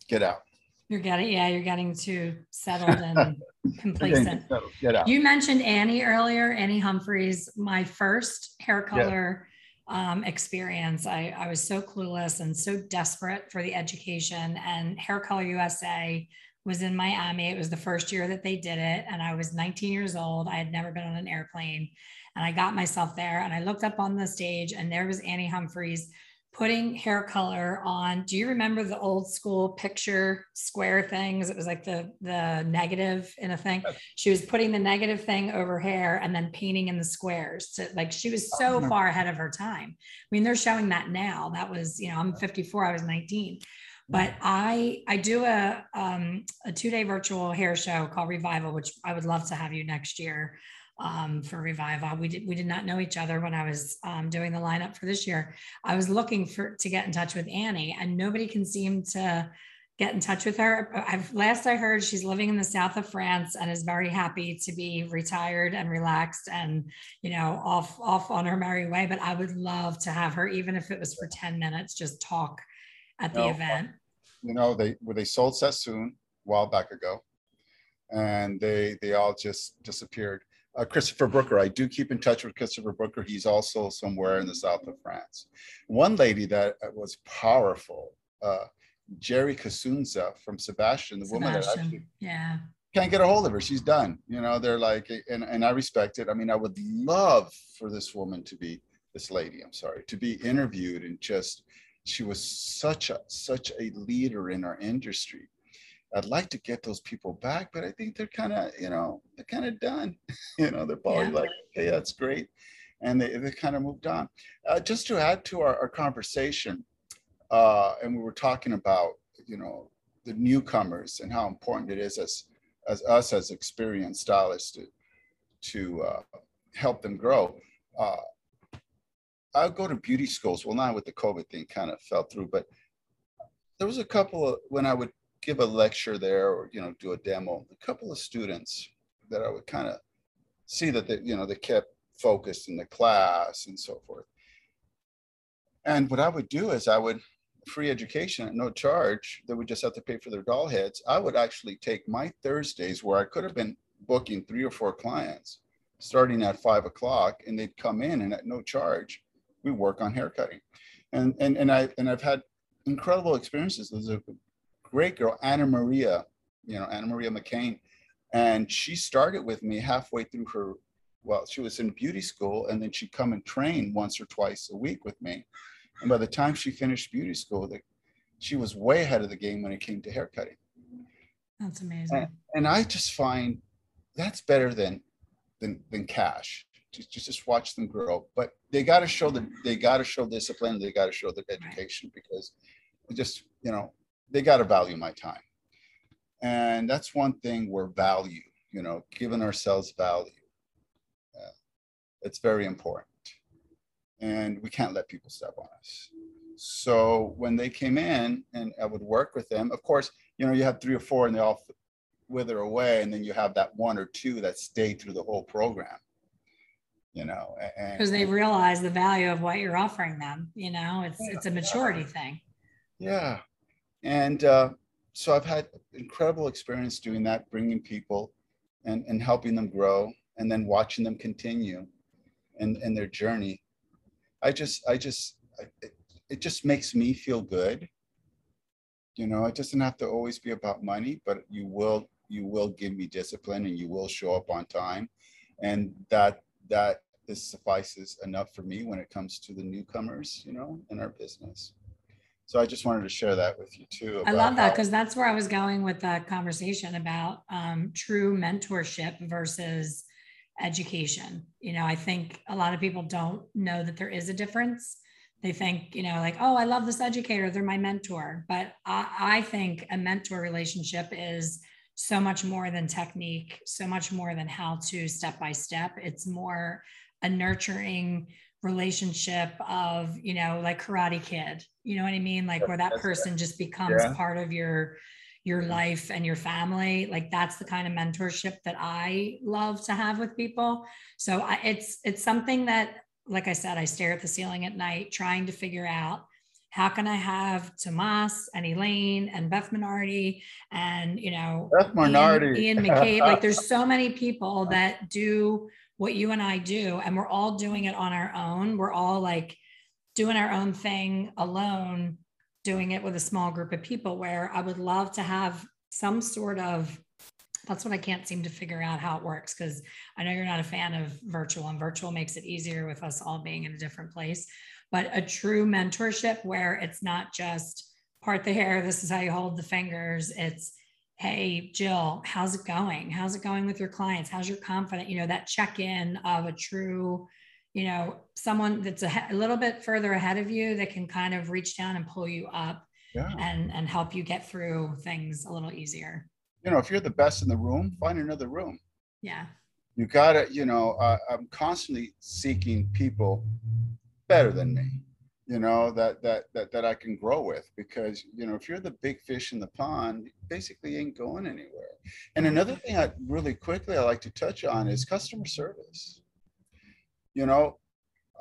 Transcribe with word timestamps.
get 0.07 0.21
out. 0.21 0.43
You're 0.87 0.99
getting, 0.99 1.31
yeah, 1.31 1.47
you're 1.47 1.63
getting 1.63 1.95
too 1.95 2.37
settled 2.51 2.99
and 2.99 3.37
complacent. 3.79 4.43
Settled. 4.47 4.71
Get 4.79 4.95
out. 4.95 5.07
You 5.07 5.21
mentioned 5.21 5.61
Annie 5.63 6.03
earlier, 6.03 6.51
Annie 6.51 6.79
Humphreys, 6.79 7.49
my 7.55 7.83
first 7.83 8.55
hair 8.59 8.83
color 8.83 9.47
yeah. 9.89 10.11
um, 10.11 10.23
experience. 10.23 11.07
I, 11.07 11.35
I 11.37 11.49
was 11.49 11.61
so 11.61 11.81
clueless 11.81 12.39
and 12.39 12.55
so 12.55 12.77
desperate 12.77 13.51
for 13.51 13.63
the 13.63 13.73
education 13.73 14.57
and 14.57 14.99
Hair 14.99 15.21
Color 15.21 15.43
USA 15.43 16.27
was 16.65 16.81
in 16.81 16.95
Miami. 16.95 17.49
It 17.49 17.57
was 17.57 17.69
the 17.69 17.77
first 17.77 18.11
year 18.11 18.27
that 18.27 18.43
they 18.43 18.57
did 18.57 18.79
it. 18.79 19.05
And 19.09 19.21
I 19.21 19.35
was 19.35 19.53
19 19.53 19.91
years 19.91 20.15
old. 20.15 20.47
I 20.47 20.55
had 20.55 20.71
never 20.71 20.91
been 20.91 21.07
on 21.07 21.15
an 21.15 21.27
airplane. 21.27 21.89
And 22.35 22.43
I 22.43 22.51
got 22.51 22.75
myself 22.75 23.15
there 23.15 23.41
and 23.41 23.53
I 23.53 23.63
looked 23.63 23.83
up 23.83 23.99
on 23.99 24.15
the 24.15 24.27
stage 24.27 24.73
and 24.73 24.91
there 24.91 25.07
was 25.07 25.19
Annie 25.21 25.47
Humphreys 25.47 26.11
putting 26.57 26.95
hair 26.95 27.23
color 27.23 27.81
on. 27.83 28.23
Do 28.23 28.37
you 28.37 28.47
remember 28.47 28.83
the 28.83 28.97
old 28.97 29.29
school 29.29 29.69
picture 29.69 30.45
square 30.53 31.03
things? 31.03 31.49
It 31.49 31.55
was 31.55 31.67
like 31.67 31.83
the 31.83 32.11
the 32.21 32.63
negative 32.63 33.33
in 33.37 33.51
a 33.51 33.57
thing. 33.57 33.83
She 34.15 34.29
was 34.29 34.41
putting 34.41 34.71
the 34.71 34.79
negative 34.79 35.23
thing 35.23 35.51
over 35.51 35.79
hair 35.79 36.19
and 36.21 36.33
then 36.33 36.51
painting 36.53 36.87
in 36.87 36.97
the 36.97 37.03
squares. 37.03 37.73
To, 37.73 37.89
like 37.95 38.11
she 38.11 38.29
was 38.29 38.49
so 38.57 38.75
oh, 38.75 38.87
far 38.87 39.07
ahead 39.07 39.27
of 39.27 39.35
her 39.35 39.49
time. 39.49 39.95
I 39.97 40.27
mean, 40.31 40.43
they're 40.43 40.55
showing 40.55 40.89
that 40.89 41.09
now. 41.09 41.49
That 41.53 41.69
was, 41.69 41.99
you 41.99 42.09
know, 42.09 42.19
I'm 42.19 42.33
54, 42.33 42.85
I 42.85 42.93
was 42.93 43.03
19 43.03 43.59
but 44.07 44.35
I 44.39 45.01
I 45.07 45.17
do 45.17 45.45
a 45.45 45.83
um, 45.95 46.45
a 46.63 46.71
two 46.71 46.91
day 46.91 47.03
virtual 47.03 47.51
hair 47.51 47.75
show 47.75 48.05
called 48.05 48.29
Revival, 48.29 48.71
which 48.71 48.91
I 49.03 49.13
would 49.13 49.25
love 49.25 49.47
to 49.47 49.55
have 49.55 49.73
you 49.73 49.83
next 49.83 50.19
year 50.19 50.59
um, 50.99 51.41
for 51.43 51.61
Revival. 51.61 52.17
We 52.17 52.27
did 52.27 52.47
we 52.47 52.55
did 52.55 52.65
not 52.65 52.85
know 52.85 52.99
each 52.99 53.17
other 53.17 53.39
when 53.39 53.53
I 53.53 53.67
was 53.67 53.97
um, 54.03 54.29
doing 54.29 54.51
the 54.51 54.59
lineup 54.59 54.97
for 54.97 55.05
this 55.05 55.27
year. 55.27 55.55
I 55.83 55.95
was 55.95 56.09
looking 56.09 56.45
for 56.45 56.75
to 56.79 56.89
get 56.89 57.05
in 57.05 57.11
touch 57.11 57.35
with 57.35 57.47
Annie, 57.47 57.95
and 57.99 58.17
nobody 58.17 58.47
can 58.47 58.65
seem 58.65 59.03
to 59.11 59.49
get 59.97 60.13
in 60.13 60.19
touch 60.19 60.45
with 60.45 60.57
her. 60.57 60.91
I've 61.07 61.33
last 61.33 61.65
I 61.65 61.75
heard 61.75 62.03
she's 62.03 62.23
living 62.23 62.49
in 62.49 62.57
the 62.57 62.63
south 62.63 62.97
of 62.97 63.07
France 63.07 63.55
and 63.55 63.71
is 63.71 63.83
very 63.83 64.09
happy 64.09 64.59
to 64.63 64.73
be 64.73 65.07
retired 65.09 65.73
and 65.73 65.89
relaxed 65.89 66.49
and 66.51 66.91
you 67.21 67.31
know 67.31 67.61
off 67.63 67.99
off 68.01 68.31
on 68.31 68.45
her 68.45 68.57
merry 68.57 68.89
way. 68.89 69.05
But 69.05 69.21
I 69.21 69.35
would 69.35 69.55
love 69.55 69.99
to 69.99 70.11
have 70.11 70.33
her, 70.33 70.47
even 70.47 70.75
if 70.75 70.91
it 70.91 70.99
was 70.99 71.15
for 71.15 71.27
10 71.27 71.59
minutes, 71.59 71.93
just 71.93 72.21
talk 72.21 72.61
at 73.19 73.33
the 73.33 73.47
event? 73.47 73.89
You 74.41 74.53
know, 74.53 74.73
they 74.73 74.95
where 75.01 75.15
they 75.15 75.25
sold 75.25 75.57
Sassoon 75.57 76.13
a 76.15 76.49
while 76.49 76.67
back 76.67 76.91
ago, 76.91 77.23
and 78.11 78.59
they 78.59 78.97
they 79.01 79.13
all 79.13 79.33
just 79.33 79.81
disappeared. 79.83 80.43
Uh, 80.77 80.83
Christopher 80.83 81.27
Brooker, 81.27 81.57
I 81.57 81.69
do 81.69 81.87
keep 81.87 82.11
in 82.11 82.19
touch 82.19 82.43
with 82.43 82.55
Christopher 82.55 82.91
Brooker. 82.91 83.23
He's 83.23 83.45
also 83.45 83.89
somewhere 83.89 84.39
in 84.39 84.47
the 84.47 84.55
south 84.55 84.85
of 84.87 84.95
France. 85.01 85.47
One 85.87 86.15
lady 86.17 86.45
that 86.47 86.75
was 86.93 87.17
powerful, 87.25 88.11
uh, 88.41 88.65
Geri 89.19 89.55
Cusenza 89.55 90.37
from 90.43 90.59
Sebastian, 90.59 91.19
the 91.19 91.25
Sebastian. 91.25 91.47
woman 91.47 91.61
that 91.61 91.79
actually 91.79 92.07
yeah 92.19 92.57
can't 92.95 93.11
get 93.11 93.21
a 93.21 93.27
hold 93.27 93.45
of 93.45 93.51
her. 93.51 93.59
She's 93.59 93.81
done. 93.81 94.19
You 94.27 94.39
know, 94.39 94.57
they're 94.57 94.79
like, 94.79 95.11
and, 95.29 95.43
and 95.43 95.65
I 95.65 95.71
respect 95.71 96.17
it. 96.17 96.29
I 96.29 96.33
mean, 96.33 96.49
I 96.49 96.55
would 96.55 96.77
love 96.79 97.53
for 97.77 97.91
this 97.91 98.15
woman 98.15 98.41
to 98.43 98.55
be, 98.55 98.81
this 99.13 99.29
lady, 99.29 99.61
I'm 99.63 99.73
sorry, 99.73 100.03
to 100.07 100.17
be 100.17 100.33
interviewed 100.35 101.03
and 101.03 101.19
just 101.19 101.63
she 102.05 102.23
was 102.23 102.41
such 102.41 103.09
a 103.09 103.19
such 103.27 103.71
a 103.79 103.89
leader 103.95 104.49
in 104.49 104.63
our 104.63 104.77
industry. 104.77 105.49
I'd 106.15 106.25
like 106.25 106.49
to 106.49 106.57
get 106.59 106.81
those 106.81 107.01
people 107.01 107.33
back, 107.41 107.71
but 107.73 107.83
I 107.83 107.91
think 107.91 108.15
they're 108.15 108.27
kind 108.27 108.53
of, 108.53 108.71
you 108.79 108.89
know, 108.89 109.21
they're 109.35 109.45
kind 109.45 109.65
of 109.65 109.79
done. 109.81 110.15
you 110.57 110.71
know, 110.71 110.85
they're 110.85 110.95
probably 110.95 111.25
yeah. 111.25 111.31
like, 111.31 111.49
hey, 111.73 111.89
that's 111.89 112.13
great. 112.13 112.47
And 113.01 113.19
they, 113.19 113.35
they 113.37 113.51
kind 113.51 113.75
of 113.75 113.81
moved 113.81 114.07
on. 114.07 114.29
Uh, 114.67 114.79
just 114.79 115.07
to 115.07 115.19
add 115.19 115.43
to 115.45 115.59
our, 115.61 115.77
our 115.77 115.89
conversation, 115.89 116.85
uh, 117.51 117.95
and 118.01 118.15
we 118.15 118.23
were 118.23 118.31
talking 118.31 118.73
about, 118.73 119.11
you 119.45 119.57
know, 119.57 119.89
the 120.23 120.33
newcomers 120.33 121.19
and 121.19 121.31
how 121.31 121.47
important 121.47 121.91
it 121.91 121.99
is 121.99 122.17
as, 122.17 122.45
as 122.87 123.03
us 123.03 123.33
as 123.33 123.51
experienced 123.51 124.21
stylists 124.21 124.71
to, 124.71 124.85
to 125.61 126.01
uh, 126.03 126.21
help 126.73 127.01
them 127.01 127.17
grow. 127.17 127.55
Uh, 127.99 128.15
I'll 129.53 129.69
go 129.69 129.87
to 129.87 129.95
beauty 129.95 130.25
schools. 130.25 130.65
Well, 130.65 130.75
not 130.75 130.95
with 130.95 131.05
the 131.05 131.13
COVID 131.13 131.49
thing 131.49 131.65
kind 131.69 131.91
of 131.91 132.01
fell 132.01 132.23
through, 132.23 132.49
but 132.51 132.65
there 133.79 133.87
was 133.87 133.97
a 133.97 134.05
couple 134.05 134.47
of 134.47 134.59
when 134.69 134.85
I 134.85 134.93
would 134.93 135.11
give 135.45 135.59
a 135.59 135.65
lecture 135.65 136.17
there 136.17 136.49
or 136.49 136.69
you 136.73 136.81
know 136.81 136.93
do 136.99 137.13
a 137.13 137.17
demo, 137.17 137.65
a 137.71 137.85
couple 137.85 138.11
of 138.11 138.17
students 138.17 138.89
that 139.29 139.43
I 139.43 139.49
would 139.49 139.67
kind 139.67 139.87
of 139.87 139.97
see 140.65 140.89
that 140.89 141.07
they 141.07 141.19
you 141.23 141.37
know 141.37 141.45
they 141.45 141.55
kept 141.55 141.87
focused 142.17 142.67
in 142.67 142.77
the 142.77 142.85
class 142.85 143.67
and 143.67 143.79
so 143.79 144.01
forth. 144.07 144.25
And 145.85 146.09
what 146.09 146.19
I 146.19 146.29
would 146.29 146.49
do 146.49 146.71
is 146.71 146.87
I 146.87 146.97
would 146.97 147.19
free 147.67 147.89
education 147.89 148.47
at 148.47 148.55
no 148.55 148.69
charge. 148.69 149.43
They 149.47 149.53
would 149.53 149.67
just 149.67 149.81
have 149.83 149.93
to 149.93 150.01
pay 150.01 150.17
for 150.17 150.29
their 150.29 150.41
doll 150.41 150.67
heads. 150.67 151.01
I 151.07 151.19
would 151.19 151.35
actually 151.35 151.75
take 151.77 152.07
my 152.07 152.31
Thursdays 152.43 153.03
where 153.03 153.19
I 153.19 153.25
could 153.25 153.43
have 153.43 153.55
been 153.55 153.77
booking 154.07 154.43
three 154.43 154.63
or 154.63 154.71
four 154.71 154.93
clients 154.93 155.59
starting 155.99 156.43
at 156.43 156.61
five 156.61 156.85
o'clock 156.85 157.41
and 157.47 157.57
they'd 157.57 157.75
come 157.77 158.01
in 158.01 158.21
and 158.21 158.33
at 158.33 158.45
no 158.45 158.61
charge, 158.61 159.23
we 159.63 159.71
work 159.71 160.01
on 160.01 160.13
haircutting. 160.13 160.59
And, 161.13 161.35
and, 161.39 161.57
and 161.57 161.71
I, 161.71 161.89
and 161.97 162.09
I've 162.09 162.21
had 162.21 162.41
incredible 162.85 163.35
experiences. 163.35 163.89
There's 163.89 164.09
a 164.09 164.21
great 164.91 165.17
girl, 165.17 165.37
Anna 165.41 165.65
Maria, 165.65 166.25
you 166.65 166.79
know, 166.79 166.85
Anna 166.85 167.07
Maria 167.07 167.29
McCain. 167.29 167.79
And 168.33 168.71
she 168.71 168.95
started 168.95 169.43
with 169.43 169.63
me 169.63 169.79
halfway 169.79 170.23
through 170.23 170.45
her, 170.53 170.73
well, 171.23 171.45
she 171.45 171.61
was 171.61 171.79
in 171.79 171.91
beauty 171.91 172.21
school 172.21 172.67
and 172.67 172.81
then 172.81 172.91
she'd 172.91 173.11
come 173.11 173.33
and 173.33 173.45
train 173.45 173.93
once 173.93 174.19
or 174.19 174.25
twice 174.25 174.69
a 174.71 174.75
week 174.75 175.05
with 175.05 175.19
me. 175.21 175.45
And 176.01 176.09
by 176.09 176.17
the 176.17 176.27
time 176.27 176.53
she 176.53 176.71
finished 176.71 177.11
beauty 177.11 177.33
school, 177.33 177.67
the, 177.67 177.79
she 178.39 178.55
was 178.55 178.75
way 178.75 179.01
ahead 179.01 179.21
of 179.21 179.29
the 179.29 179.35
game 179.35 179.61
when 179.61 179.71
it 179.71 179.79
came 179.79 180.01
to 180.01 180.11
haircutting. 180.11 180.57
That's 181.59 181.81
amazing. 181.81 182.17
And, 182.17 182.27
and 182.53 182.67
I 182.67 182.83
just 182.83 183.13
find 183.13 183.61
that's 184.15 184.41
better 184.41 184.73
than 184.73 185.01
than 185.61 185.81
than 185.91 186.05
cash. 186.05 186.65
Just 186.91 187.11
just, 187.11 187.25
just 187.25 187.47
watch 187.47 187.75
them 187.75 187.87
grow. 187.87 188.27
But 188.35 188.51
they 188.71 188.83
got 188.83 188.99
to 188.99 189.07
show 189.07 189.29
the 189.29 189.47
they 189.63 189.75
got 189.75 189.97
to 189.97 190.03
show 190.03 190.25
discipline. 190.25 190.79
They 190.79 190.91
got 190.91 191.05
to 191.05 191.11
show 191.11 191.31
their 191.31 191.45
education 191.49 192.11
because 192.13 192.51
just 193.13 193.43
you 193.61 193.71
know 193.71 193.93
they 194.31 194.41
got 194.41 194.57
to 194.57 194.63
value 194.63 194.97
my 194.97 195.11
time, 195.11 195.41
and 196.41 196.89
that's 196.89 197.15
one 197.15 197.33
thing 197.39 197.69
we're 197.69 197.87
value. 197.87 198.41
You 198.71 198.81
know, 198.81 199.05
giving 199.11 199.41
ourselves 199.41 199.93
value. 199.97 200.31
Uh, 201.35 201.51
it's 202.21 202.39
very 202.39 202.65
important, 202.65 203.07
and 204.19 204.61
we 204.61 204.69
can't 204.69 204.93
let 204.93 205.07
people 205.07 205.29
step 205.29 205.53
on 205.57 205.67
us. 205.79 206.09
So 206.57 207.33
when 207.37 207.55
they 207.55 207.69
came 207.69 207.97
in 207.97 208.43
and 208.53 208.73
I 208.81 208.85
would 208.85 209.01
work 209.01 209.35
with 209.35 209.47
them, 209.49 209.71
of 209.73 209.83
course, 209.83 210.09
you 210.37 210.47
know, 210.47 210.53
you 210.53 210.63
have 210.63 210.79
three 210.79 210.95
or 210.95 210.99
four 210.99 211.27
and 211.27 211.35
they 211.35 211.39
all 211.39 211.61
wither 212.27 212.59
away 212.59 213.01
and 213.01 213.13
then 213.13 213.23
you 213.23 213.33
have 213.33 213.53
that 213.53 213.75
one 213.75 213.97
or 213.97 214.05
two 214.05 214.41
that 214.41 214.57
stay 214.57 214.93
through 214.93 215.13
the 215.13 215.21
whole 215.21 215.43
program 215.43 215.97
you 217.13 217.23
know 217.23 217.55
because 217.91 218.11
they 218.11 218.25
realize 218.25 218.81
the 218.81 218.89
value 218.89 219.31
of 219.31 219.41
what 219.41 219.59
you're 219.59 219.77
offering 219.77 220.17
them 220.19 220.51
you 220.55 220.71
know 220.71 221.03
it's 221.05 221.19
yeah, 221.21 221.35
it's 221.35 221.45
a 221.45 221.51
maturity 221.51 222.01
yeah. 222.01 222.05
thing 222.05 222.41
yeah 222.99 223.39
and 224.05 224.43
uh, 224.45 224.69
so 225.13 225.35
i've 225.35 225.45
had 225.45 225.67
incredible 225.93 226.47
experience 226.47 226.99
doing 226.99 227.23
that 227.23 227.49
bringing 227.49 227.81
people 227.81 228.31
and 228.85 229.03
and 229.07 229.21
helping 229.21 229.55
them 229.55 229.67
grow 229.67 230.11
and 230.37 230.51
then 230.51 230.65
watching 230.65 231.03
them 231.03 231.17
continue 231.17 231.85
and, 232.59 232.77
in 232.77 232.93
their 232.93 233.07
journey. 233.07 233.61
I 234.41 234.51
just 234.51 234.87
i 234.87 234.97
just 234.97 235.37
it, 235.81 235.95
it 236.29 236.41
just 236.41 236.65
makes 236.65 236.93
me 236.93 237.13
feel 237.13 237.41
good. 237.41 237.87
You 239.15 239.27
know 239.27 239.45
it 239.45 239.55
doesn't 239.55 239.79
have 239.79 239.97
to 239.97 240.07
always 240.07 240.39
be 240.39 240.51
about 240.51 240.83
money 240.83 241.21
but 241.25 241.39
you 241.49 241.65
will 241.67 242.09
you 242.27 242.45
will 242.45 242.69
give 242.69 242.93
me 242.93 243.07
discipline 243.07 243.65
and 243.65 243.77
you 243.77 243.87
will 243.87 244.07
show 244.07 244.35
up 244.35 244.49
on 244.49 244.65
time. 244.65 245.09
And 245.61 245.93
that 246.09 246.43
that 246.69 247.01
this 247.27 247.43
suffices 247.43 248.19
enough 248.23 248.53
for 248.53 248.61
me 248.61 248.83
when 248.83 248.99
it 248.99 249.09
comes 249.09 249.39
to 249.39 249.53
the 249.53 249.63
newcomers 249.63 250.43
you 250.45 250.53
know 250.53 250.79
in 250.91 250.99
our 250.99 251.09
business 251.09 251.73
so 252.45 252.59
i 252.59 252.65
just 252.65 252.85
wanted 252.85 253.03
to 253.03 253.09
share 253.09 253.35
that 253.35 253.57
with 253.59 253.77
you 253.77 253.85
too 253.89 254.23
i 254.25 254.31
love 254.31 254.55
that 254.55 254.71
because 254.71 254.89
that's 254.89 255.15
where 255.15 255.27
i 255.27 255.33
was 255.33 255.47
going 255.47 255.83
with 255.83 255.99
that 255.99 256.27
conversation 256.27 256.95
about 256.95 257.43
um, 257.49 257.91
true 257.95 258.37
mentorship 258.37 259.15
versus 259.27 260.03
education. 260.61 261.45
You 261.59 261.73
know 261.73 261.85
i 261.85 261.95
think 261.95 262.41
a 262.47 262.55
lot 262.55 262.73
of 262.73 262.79
people 262.79 263.03
don't 263.03 263.43
know 263.53 263.83
that 263.83 263.97
there 263.97 264.09
is 264.09 264.29
a 264.29 264.33
difference. 264.33 264.97
They 265.43 265.51
think 265.51 265.93
you 265.93 266.03
know 266.03 266.15
like 266.15 266.37
oh 266.39 266.55
i 266.55 266.63
love 266.63 266.85
this 266.85 267.01
educator 267.01 267.49
they're 267.49 267.63
my 267.63 267.77
mentor. 267.77 268.45
But 268.47 268.73
I, 268.85 269.07
I 269.19 269.41
think 269.41 269.85
a 269.91 269.97
mentor 269.97 270.41
relationship 270.41 271.09
is 271.11 271.59
so 271.95 272.19
much 272.19 272.43
more 272.43 272.71
than 272.71 272.87
technique, 272.87 273.59
so 273.65 273.87
much 273.87 274.11
more 274.11 274.35
than 274.35 274.47
how 274.47 274.79
to 274.89 275.07
step 275.07 275.39
by 275.39 275.51
step. 275.51 275.91
It's 276.01 276.27
more 276.27 276.83
a 277.21 277.29
nurturing 277.29 278.27
relationship 278.65 279.53
of, 279.69 280.17
you 280.17 280.33
know, 280.33 280.59
like 280.61 280.83
Karate 280.83 281.23
Kid. 281.23 281.63
You 281.83 281.97
know 281.97 282.03
what 282.03 282.13
I 282.13 282.19
mean? 282.19 282.45
Like 282.47 282.67
where 282.67 282.77
that 282.77 282.95
person 282.95 283.37
just 283.37 283.57
becomes 283.57 284.01
yeah. 284.03 284.13
part 284.13 284.37
of 284.37 284.51
your 284.51 284.97
your 285.45 285.61
mm-hmm. 285.61 285.71
life 285.71 286.09
and 286.09 286.25
your 286.25 286.35
family 286.35 287.05
like 287.05 287.29
that's 287.29 287.57
the 287.57 287.65
kind 287.65 287.85
of 287.85 287.93
mentorship 287.93 288.57
that 288.65 288.75
i 288.79 289.37
love 289.43 289.79
to 289.85 289.93
have 289.93 290.17
with 290.17 290.35
people 290.35 290.83
so 291.17 291.41
I, 291.41 291.59
it's 291.63 291.99
it's 292.03 292.23
something 292.23 292.65
that 292.65 292.95
like 293.27 293.47
i 293.47 293.53
said 293.53 293.77
i 293.77 293.85
stare 293.85 294.11
at 294.11 294.21
the 294.21 294.27
ceiling 294.27 294.65
at 294.65 294.75
night 294.75 295.11
trying 295.11 295.45
to 295.45 295.51
figure 295.51 295.85
out 295.85 296.25
how 296.75 296.89
can 296.89 297.07
I 297.07 297.15
have 297.15 297.71
Tomas 297.77 298.49
and 298.53 298.65
Elaine 298.65 299.29
and 299.29 299.49
Beth 299.49 299.69
Minardi 299.71 300.41
and 300.73 301.17
you 301.17 301.31
know 301.31 301.69
Beth 301.71 301.93
Minardi. 301.93 302.57
Ian, 302.57 302.85
Ian 302.85 302.95
McCabe? 302.95 303.19
like 303.21 303.39
there's 303.39 303.65
so 303.73 303.85
many 303.85 304.09
people 304.09 304.65
that 304.65 305.09
do 305.09 305.69
what 305.97 306.15
you 306.15 306.31
and 306.31 306.41
I 306.41 306.57
do, 306.57 307.01
and 307.03 307.15
we're 307.15 307.27
all 307.27 307.55
doing 307.55 307.85
it 307.85 307.95
on 307.95 308.13
our 308.13 308.33
own. 308.35 308.77
We're 308.77 308.91
all 308.91 309.21
like 309.21 309.55
doing 310.15 310.37
our 310.37 310.51
own 310.51 310.73
thing 310.73 311.31
alone, 311.37 312.17
doing 312.63 312.91
it 312.91 313.03
with 313.03 313.15
a 313.15 313.19
small 313.19 313.51
group 313.51 313.71
of 313.71 313.81
people 313.81 314.17
where 314.17 314.51
I 314.53 314.61
would 314.61 314.77
love 314.77 315.11
to 315.13 315.21
have 315.21 315.65
some 315.89 316.21
sort 316.21 316.59
of 316.59 316.99
that's 317.67 317.83
what 317.83 317.93
I 317.95 317.97
can't 317.97 318.27
seem 318.27 318.43
to 318.43 318.49
figure 318.49 318.81
out 318.81 318.99
how 318.99 319.17
it 319.17 319.23
works 319.23 319.55
because 319.55 319.81
I 320.15 320.23
know 320.23 320.29
you're 320.29 320.45
not 320.45 320.59
a 320.59 320.63
fan 320.63 320.93
of 320.93 321.07
virtual 321.23 321.67
and 321.67 321.79
virtual 321.79 322.11
makes 322.11 322.37
it 322.37 322.43
easier 322.43 322.85
with 322.85 323.01
us 323.01 323.23
all 323.23 323.39
being 323.39 323.63
in 323.63 323.71
a 323.71 323.77
different 323.77 324.11
place 324.11 324.47
but 324.91 325.09
a 325.13 325.21
true 325.21 325.65
mentorship 325.65 326.43
where 326.45 326.75
it's 326.75 327.03
not 327.03 327.33
just 327.33 327.91
part 328.23 328.43
the 328.43 328.53
hair, 328.53 328.81
this 328.81 329.03
is 329.03 329.09
how 329.09 329.19
you 329.19 329.31
hold 329.31 329.57
the 329.57 329.63
fingers. 329.63 330.31
It's, 330.31 330.73
hey, 331.17 331.71
Jill, 331.73 332.21
how's 332.25 332.55
it 332.55 332.65
going? 332.65 333.09
How's 333.09 333.35
it 333.35 333.43
going 333.43 333.65
with 333.65 333.79
your 333.79 333.89
clients? 333.89 334.29
How's 334.29 334.49
your 334.49 334.57
confidence? 334.57 335.09
You 335.09 335.19
know, 335.19 335.27
that 335.27 335.47
check 335.47 335.79
in 335.79 336.17
of 336.17 336.45
a 336.45 336.51
true, 336.51 337.27
you 337.73 337.85
know, 337.85 338.17
someone 338.35 338.81
that's 338.81 339.03
a, 339.03 339.27
a, 339.31 339.33
little 339.33 339.57
bit 339.57 339.83
further 339.83 340.13
ahead 340.13 340.37
of 340.37 340.49
you 340.51 340.75
that 340.75 340.89
can 340.89 341.07
kind 341.07 341.33
of 341.33 341.49
reach 341.49 341.77
down 341.77 341.95
and 341.95 342.07
pull 342.07 342.27
you 342.27 342.47
up 342.47 342.85
yeah. 343.13 343.31
and, 343.39 343.71
and 343.73 343.87
help 343.87 344.13
you 344.13 344.23
get 344.23 344.47
through 344.47 344.95
things 345.03 345.45
a 345.45 345.51
little 345.51 345.71
easier. 345.71 346.27
You 346.63 346.71
know, 346.71 346.79
if 346.79 346.91
you're 346.91 346.99
the 346.99 347.09
best 347.09 347.43
in 347.43 347.47
the 347.47 347.57
room, 347.57 347.95
find 347.99 348.19
another 348.19 348.47
room. 348.47 348.77
Yeah. 349.21 349.45
You 349.95 350.07
gotta, 350.07 350.47
you 350.51 350.65
know, 350.65 350.91
uh, 350.93 351.17
I'm 351.29 351.47
constantly 351.51 352.13
seeking 352.19 352.89
people 352.93 353.45
better 354.27 354.51
than 354.51 354.73
me 354.73 355.04
you 355.47 355.59
know 355.59 355.91
that 355.91 356.23
that 356.23 356.45
that 356.53 356.71
that 356.71 356.85
I 356.85 356.95
can 356.95 357.15
grow 357.15 357.41
with 357.41 357.69
because 357.77 358.25
you 358.35 358.45
know 358.47 358.55
if 358.55 358.67
you're 358.67 358.79
the 358.79 358.95
big 359.01 359.21
fish 359.21 359.53
in 359.53 359.59
the 359.59 359.67
pond 359.67 360.29
basically 360.49 360.97
ain't 360.97 361.17
going 361.17 361.45
anywhere. 361.45 361.93
And 362.35 362.47
another 362.47 362.75
thing 362.75 362.97
I 362.97 363.11
really 363.27 363.53
quickly 363.53 363.97
I 363.97 364.03
like 364.03 364.21
to 364.21 364.31
touch 364.31 364.63
on 364.63 364.87
is 364.87 365.05
customer 365.05 365.45
service. 365.45 366.21
You 367.35 367.45
know 367.45 367.77